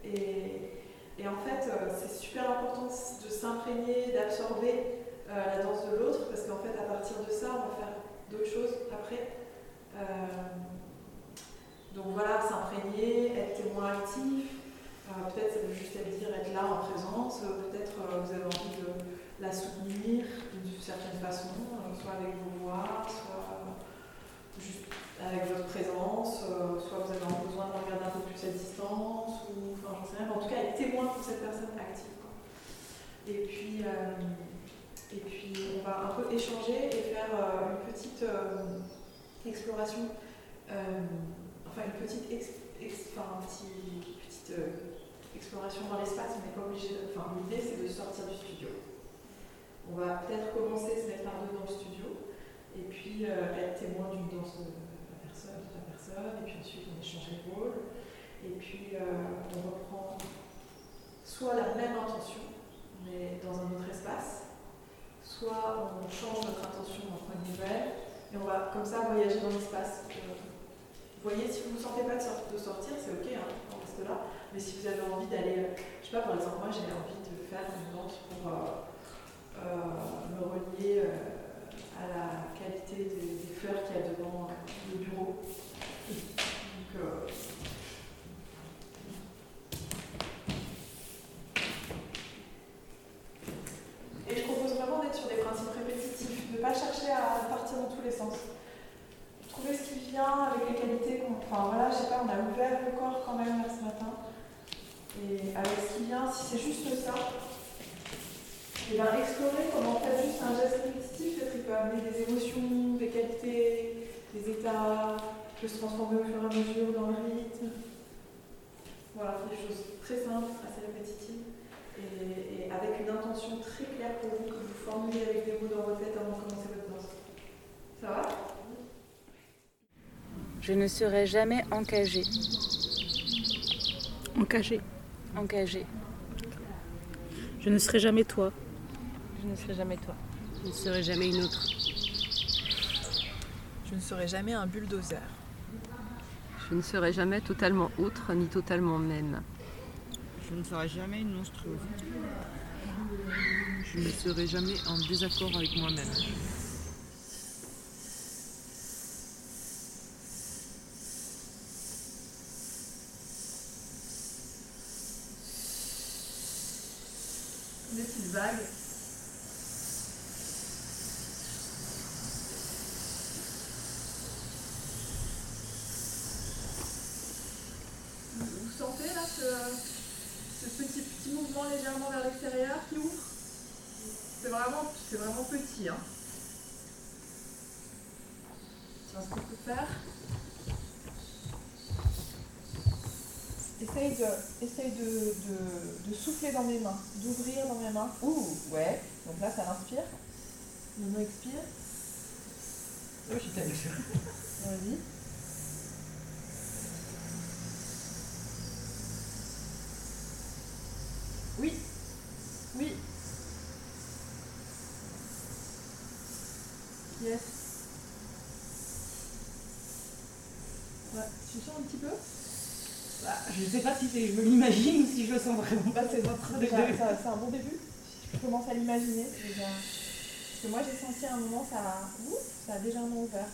Et, 0.04 0.79
et 1.20 1.28
en 1.28 1.36
fait, 1.44 1.68
c'est 2.00 2.14
super 2.14 2.50
important 2.50 2.86
de 2.86 3.30
s'imprégner, 3.30 4.12
d'absorber 4.12 5.04
la 5.28 5.62
danse 5.62 5.84
de 5.90 5.96
l'autre, 5.96 6.28
parce 6.28 6.42
qu'en 6.42 6.58
fait, 6.58 6.78
à 6.78 6.84
partir 6.84 7.16
de 7.26 7.30
ça, 7.30 7.48
on 7.50 7.68
va 7.68 7.76
faire 7.76 7.94
d'autres 8.30 8.50
choses 8.50 8.74
après. 8.92 9.40
Euh, 9.96 10.04
donc 11.94 12.14
voilà, 12.14 12.40
s'imprégner, 12.40 13.36
être 13.36 13.62
témoin 13.62 13.98
actif. 13.98 14.46
Euh, 15.08 15.30
peut-être 15.30 15.54
ça 15.54 15.60
veut 15.66 15.74
juste 15.74 15.92
dire 15.92 16.28
être 16.28 16.54
là 16.54 16.64
en 16.64 16.86
présence. 16.86 17.40
Peut-être 17.40 17.92
euh, 17.98 18.20
vous 18.22 18.32
avez 18.32 18.44
envie 18.44 18.80
de 18.80 18.92
la 19.40 19.52
soutenir 19.52 20.24
d'une 20.52 20.80
certaine 20.80 21.18
façon, 21.20 21.48
soit 22.00 22.12
avec 22.12 22.34
vos 22.36 22.64
voix, 22.64 23.02
soit 23.08 23.74
juste 24.60 24.84
avec 25.20 25.48
votre 25.48 25.66
présence, 25.68 26.40
soit 26.40 26.98
vous 27.04 27.12
avez 27.12 27.46
besoin 27.46 27.66
de 27.68 27.84
regarder 27.84 28.04
un 28.04 28.10
peu 28.10 28.20
plus 28.20 28.48
à 28.48 28.52
distance, 28.52 29.48
ou 29.50 29.74
enfin 29.74 29.96
j'en 29.98 30.06
sais 30.06 30.22
rien. 30.22 30.32
En 30.32 30.38
tout 30.38 30.48
cas, 30.48 30.56
être 30.56 30.76
témoin 30.76 31.06
pour 31.06 31.24
cette 31.24 31.42
personne 31.42 31.72
active. 31.76 32.04
Et 33.28 33.46
puis, 33.46 33.82
et 35.12 35.20
puis, 35.20 35.52
on 35.78 35.88
va 35.88 36.10
un 36.10 36.22
peu 36.22 36.32
échanger 36.32 36.86
et 36.86 37.14
faire 37.14 37.30
une 37.32 37.88
petite 38.20 39.46
exploration, 39.46 40.08
euh, 40.70 41.00
enfin 41.66 41.82
une 41.86 42.06
petite, 42.06 42.24
enfin, 43.16 43.40
petite 43.46 44.58
euh, 44.58 44.66
exploration 45.34 45.82
dans 45.90 45.98
l'espace, 45.98 46.36
on 46.36 46.46
n'est 46.46 46.54
pas 46.54 46.68
obligé. 46.68 46.96
Enfin, 47.08 47.34
l'idée 47.38 47.62
c'est 47.62 47.82
de 47.82 47.88
sortir 47.88 48.26
du 48.26 48.36
studio. 48.36 48.68
On 49.90 49.96
va 49.96 50.22
peut-être 50.26 50.54
commencer 50.54 50.92
à 50.92 51.02
se 51.02 51.06
mettre 51.08 51.24
par 51.24 51.40
deux 51.42 51.56
dans 51.56 51.64
le 51.64 51.72
studio, 51.72 52.04
et 52.76 52.82
puis 52.82 53.24
euh, 53.24 53.56
être 53.56 53.80
témoin 53.80 54.10
d'une 54.10 54.28
danse 54.28 54.58
de 54.58 54.68
la 54.68 55.18
personne, 55.24 55.64
de 55.64 55.74
la 55.74 55.84
personne, 55.88 56.42
et 56.42 56.44
puis 56.44 56.60
ensuite 56.60 56.86
on 56.92 57.00
échange 57.00 57.30
les 57.32 57.52
rôles, 57.52 57.74
et 58.44 58.50
puis 58.58 58.92
on 59.56 59.70
reprend 59.70 60.18
soit 61.24 61.54
la 61.54 61.74
même 61.74 61.96
intention, 61.96 62.52
mais 63.04 63.40
dans 63.42 63.58
un 63.58 63.72
autre 63.72 63.90
espace, 63.90 64.44
soit 65.22 65.90
on 65.98 66.08
change 66.10 66.44
notre 66.44 66.68
intention, 66.68 67.02
on 67.08 67.16
prend 67.16 67.34
une 67.34 67.50
nouvelle, 67.52 68.09
et 68.32 68.36
on 68.36 68.44
va 68.44 68.70
comme 68.72 68.84
ça 68.84 69.00
voyager 69.00 69.40
dans 69.40 69.48
l'espace. 69.48 70.04
Vous 70.08 71.28
voyez, 71.28 71.50
si 71.50 71.62
vous 71.62 71.70
ne 71.70 71.76
vous 71.76 71.82
sentez 71.82 72.02
pas 72.02 72.14
de, 72.14 72.58
sortir, 72.58 72.94
c'est 72.98 73.12
ok, 73.12 73.28
hein, 73.34 73.44
on 73.72 73.80
reste 73.80 74.08
là. 74.08 74.20
Mais 74.52 74.60
si 74.60 74.78
vous 74.78 74.86
avez 74.86 75.02
envie 75.12 75.26
d'aller, 75.26 75.66
je 76.02 76.06
sais 76.06 76.16
pas, 76.16 76.22
par 76.22 76.36
exemple, 76.36 76.58
moi 76.58 76.70
j'ai 76.72 76.90
envie 76.92 77.20
de 77.20 77.46
faire 77.48 77.66
une 77.68 77.96
danse 77.96 78.14
pour 78.28 78.50
euh, 78.50 78.88
euh, 79.58 80.30
me 80.30 80.42
relier 80.46 81.02
euh, 81.04 82.02
à 82.02 82.08
la 82.08 82.26
qualité 82.58 83.04
des, 83.04 83.54
fleurs 83.54 83.84
qu'il 83.84 83.96
y 83.96 83.98
a 83.98 84.08
devant 84.08 84.48
le 84.90 84.98
bureau. 85.04 85.36
Donc, 86.08 87.30
Et 94.30 94.36
je 94.36 94.42
propose 94.42 94.74
vraiment 94.74 95.02
d'être 95.02 95.16
sur 95.16 95.28
des 95.28 95.42
principes 95.42 95.74
répétitifs, 95.74 96.52
de 96.52 96.58
ne 96.58 96.62
pas 96.62 96.72
chercher 96.72 97.10
à 97.10 97.50
partir 97.50 97.78
dans 97.78 97.90
tous 97.90 98.02
les 98.04 98.12
sens. 98.12 98.34
Trouver 99.48 99.74
ce 99.74 99.90
qui 99.90 100.10
vient 100.10 100.46
avec 100.46 100.70
les 100.70 100.76
qualités 100.78 101.18
qu'on. 101.18 101.34
Enfin 101.42 101.74
voilà, 101.74 101.90
je 101.90 101.96
sais 101.96 102.06
pas, 102.06 102.22
on 102.22 102.30
a 102.30 102.38
ouvert 102.38 102.78
le 102.86 102.96
corps 102.96 103.22
quand 103.26 103.34
même 103.34 103.58
là 103.58 103.66
ce 103.66 103.82
matin. 103.84 104.14
Et 105.18 105.50
avec 105.56 105.74
ce 105.82 105.98
qui 105.98 106.04
vient, 106.04 106.30
si 106.30 106.44
c'est 106.46 106.62
juste 106.62 106.86
ça, 107.04 107.14
et 108.90 108.94
bien 108.94 109.18
explorer 109.18 109.66
comment 109.74 109.98
faire 109.98 110.14
juste 110.22 110.38
un 110.42 110.54
geste 110.54 110.78
répétitif, 110.86 111.38
peut-être 111.38 111.52
qu'il 111.52 111.62
peut 111.62 111.74
amener 111.74 112.02
des 112.06 112.22
émotions, 112.22 112.94
des 112.98 113.08
qualités, 113.08 114.06
des 114.32 114.50
états, 114.50 115.16
peut 115.60 115.66
se 115.66 115.78
transformer 115.78 116.20
au 116.20 116.24
fur 116.24 116.38
et 116.38 116.46
à 116.46 116.54
mesure 116.54 116.94
dans 116.94 117.08
le 117.08 117.18
rythme. 117.34 117.74
Voilà, 119.16 119.42
des 119.50 119.56
choses 119.58 119.82
très 120.06 120.22
simples, 120.22 120.54
assez 120.62 120.86
répétitives 120.86 121.50
et, 121.98 122.70
avec 122.70 123.00
une 123.00 123.10
intention 123.10 123.58
très 123.58 123.84
claire 123.84 124.18
pour 124.20 124.30
vous 124.30 124.44
que 124.44 124.54
vous 124.54 124.74
formulez 124.84 125.22
avec 125.22 125.44
des 125.44 125.52
mots 125.52 125.74
dans 125.74 125.82
votre 125.82 125.98
tête 125.98 126.16
avant 126.16 126.38
de 126.38 126.42
commencer 126.42 126.68
votre 126.74 126.88
danse. 126.90 127.10
Ça 128.00 128.08
va 128.08 128.22
Je 130.70 130.76
ne 130.76 130.86
serai 130.86 131.26
jamais 131.26 131.64
encagée. 131.72 132.22
Encagée. 134.38 134.80
Encagée. 135.36 135.84
Je 137.58 137.70
ne 137.70 137.78
serai 137.78 137.98
jamais 137.98 138.22
toi. 138.22 138.52
Je 139.42 139.48
ne 139.48 139.56
serai 139.56 139.74
jamais 139.74 139.96
toi. 139.96 140.14
Je 140.62 140.68
ne 140.68 140.72
serai 140.72 141.02
jamais 141.02 141.28
une 141.28 141.42
autre. 141.42 141.66
Je 143.84 143.96
ne 143.96 144.00
serai 144.00 144.28
jamais 144.28 144.52
un 144.52 144.68
bulldozer. 144.68 145.18
Je 146.68 146.76
ne 146.76 146.82
serai 146.82 147.12
jamais 147.12 147.40
totalement 147.40 147.90
autre 147.98 148.32
ni 148.32 148.46
totalement 148.46 149.00
même. 149.00 149.42
Je 150.48 150.54
ne 150.54 150.62
serai 150.62 150.88
jamais 150.88 151.22
une 151.22 151.34
monstrueuse. 151.34 151.80
Je 153.92 153.98
ne 153.98 154.08
serai 154.08 154.46
jamais 154.46 154.76
en 154.86 154.96
désaccord 155.08 155.50
avec 155.56 155.76
moi-même. 155.78 156.06
Des 167.92 168.02
petites 168.02 168.26
vagues. 168.26 168.54
Vous 178.38 178.78
sentez 178.78 179.06
là 179.08 179.22
ce 179.26 179.42
ce 180.62 180.66
petit, 180.66 181.00
petit 181.00 181.30
mouvement 181.30 181.64
légèrement 181.64 182.10
vers 182.10 182.22
l'extérieur 182.22 182.76
qui 182.88 182.98
ouvre. 182.98 183.10
C'est 184.40 184.50
vraiment, 184.50 184.92
c'est 185.10 185.16
vraiment 185.16 185.44
petit. 185.44 185.88
Hein. 185.88 185.96
Tiens, 189.10 189.20
ce 189.20 189.30
qu'on 189.30 189.40
peut 189.40 189.56
faire. 189.66 189.88
Essaye 193.82 194.79
de, 194.90 195.04
essaye 195.04 195.34
de, 195.48 196.10
de, 196.10 196.14
souffler 196.14 196.52
dans 196.52 196.64
mes 196.64 196.78
mains, 196.78 196.98
d'ouvrir 197.16 197.66
dans 197.66 197.76
mes 197.76 197.90
mains. 197.90 198.10
Ouh, 198.22 198.48
ouais. 198.70 199.00
Donc 199.26 199.40
là, 199.40 199.50
ça 199.50 199.70
inspire. 199.70 200.02
Maintenant, 200.98 201.20
expire. 201.20 201.62
Oh, 203.30 203.34
je 203.34 203.38
suis 203.40 203.50
tellement 203.50 203.74
Vas-y. 204.66 204.98
Oui. 211.58 211.72
Oui. 212.76 212.92
Yes. 217.22 217.40
Ouais, 221.14 221.22
tu 221.52 221.58
sens 221.58 221.74
un 221.78 221.82
petit 221.82 221.96
peu? 221.96 222.08
Je 223.60 223.66
ne 223.66 223.70
sais 223.70 223.80
pas 223.80 223.94
si 223.94 224.08
je 224.08 224.32
me 224.32 224.42
l'imagine 224.42 225.02
ou 225.02 225.06
si 225.06 225.26
je 225.26 225.34
le 225.34 225.38
sens 225.38 225.54
vraiment. 225.54 225.92
Bah, 225.94 226.00
c'est 226.10 226.26
un 227.28 227.36
bon 227.36 227.50
début. 227.50 227.76
Si 228.22 228.30
tu 228.30 228.38
commences 228.38 228.68
à 228.70 228.74
l'imaginer, 228.74 229.24
Parce 229.24 230.62
que 230.62 230.68
moi 230.68 230.80
j'ai 230.82 230.96
senti 230.96 231.26
à 231.26 231.34
un 231.34 231.36
moment 231.36 231.66
ça, 231.70 232.08
ouf, 232.26 232.38
ça 232.66 232.74
a 232.74 232.78
légèrement 232.78 233.22
ouvert. 233.22 233.44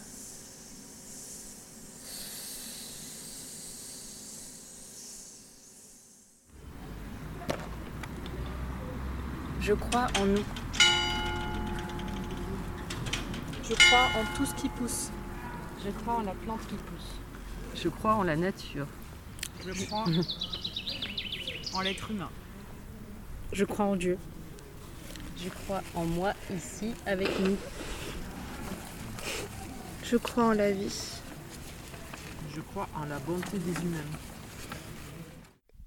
Je 9.61 9.73
crois 9.73 10.07
en 10.21 10.27
nous. 10.27 10.45
Je 13.69 13.75
crois 13.75 14.07
en 14.21 14.37
tout 14.37 14.47
ce 14.47 14.55
qui 14.55 14.69
pousse. 14.69 15.11
Je 15.85 15.91
crois 15.91 16.15
en 16.15 16.23
la 16.23 16.33
plante 16.33 16.61
qui 16.69 16.77
pousse. 16.77 17.17
Je 17.75 17.89
crois 17.89 18.15
en 18.15 18.23
la 18.23 18.37
nature. 18.37 18.87
Je 19.67 19.85
crois 19.87 20.05
en 21.75 21.81
l'être 21.81 22.11
humain. 22.11 22.31
Je 23.53 23.65
crois 23.65 23.87
en 23.87 23.97
Dieu. 23.97 24.19
Je 25.37 25.49
crois 25.49 25.83
en 25.95 26.05
moi 26.05 26.35
ici 26.55 26.95
avec 27.05 27.29
nous. 27.41 27.57
Je 30.05 30.17
crois 30.17 30.45
en 30.45 30.53
la 30.53 30.71
vie. 30.71 31.21
Je 32.55 32.61
crois 32.61 32.89
en 32.95 33.07
la 33.07 33.19
bonté 33.19 33.59
des 33.59 33.83
humains. 33.83 33.99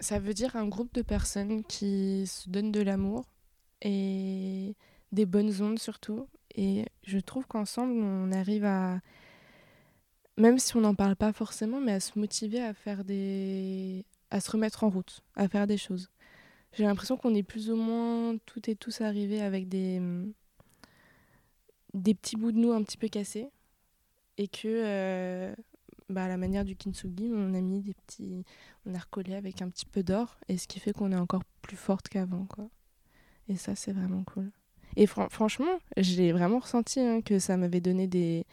Ça 0.02 0.20
veut 0.20 0.34
dire 0.34 0.56
un 0.56 0.68
groupe 0.68 0.94
de 0.94 1.02
personnes 1.02 1.64
qui 1.64 2.26
se 2.28 2.50
donnent 2.50 2.72
de 2.72 2.82
l'amour 2.82 3.26
et 3.82 4.76
des 5.12 5.26
bonnes 5.26 5.62
ondes 5.62 5.80
surtout 5.80 6.28
Et 6.56 6.86
je 7.04 7.18
trouve 7.18 7.46
qu'ensemble, 7.48 7.94
on 7.94 8.32
arrive 8.32 8.66
à, 8.66 9.00
même 10.40 10.58
si 10.58 10.76
on 10.78 10.82
n'en 10.82 10.96
parle 10.96 11.16
pas 11.16 11.34
forcément, 11.34 11.80
mais 11.82 11.92
à 11.92 12.00
se 12.00 12.18
motiver 12.18 12.62
à 12.62 12.74
faire 12.74 13.04
des, 13.04 14.06
à 14.32 14.40
se 14.40 14.50
remettre 14.50 14.84
en 14.84 14.90
route, 14.90 15.22
à 15.36 15.48
faire 15.48 15.68
des 15.68 15.78
choses. 15.78 16.10
J'ai 16.74 16.84
l'impression 16.84 17.18
qu'on 17.18 17.36
est 17.36 17.44
plus 17.44 17.70
ou 17.70 17.76
moins 17.76 18.38
toutes 18.46 18.70
et 18.70 18.76
tous 18.76 19.02
arrivés 19.02 19.42
avec 19.42 19.68
des, 19.68 20.02
des 21.94 22.14
petits 22.14 22.38
bouts 22.38 22.52
de 22.52 22.58
nous 22.58 22.72
un 22.72 22.84
petit 22.84 22.98
peu 22.98 23.08
cassés 23.08 23.50
et 24.38 24.48
que 24.48 24.68
euh, 24.68 25.54
bah, 26.10 26.24
à 26.24 26.28
la 26.28 26.38
manière 26.38 26.64
du 26.64 26.76
kintsugi, 26.76 27.32
on 27.34 27.54
a 27.54 27.62
mis 27.62 27.82
des 27.82 27.94
petits, 27.94 28.46
on 28.86 28.94
a 28.94 29.00
recollé 29.00 29.36
avec 29.36 29.62
un 29.62 29.70
petit 29.70 29.86
peu 29.86 30.04
d'or 30.04 30.38
et 30.48 30.58
ce 30.58 30.68
qui 30.68 30.80
fait 30.80 30.94
qu'on 30.94 31.12
est 31.12 31.18
encore 31.18 31.44
plus 31.62 31.78
forte 31.78 32.08
qu'avant 32.08 32.46
quoi. 32.46 32.70
Et 33.50 33.56
ça 33.56 33.76
c'est 33.76 33.92
vraiment 33.92 34.24
cool. 34.24 34.52
Et 34.96 35.06
franchement, 35.06 35.80
j'ai 35.98 36.32
vraiment 36.32 36.60
ressenti 36.60 37.00
hein, 37.00 37.22
que 37.22 37.40
ça 37.40 37.58
m'avait 37.58 37.82
donné 37.82 38.08
des 38.08 38.46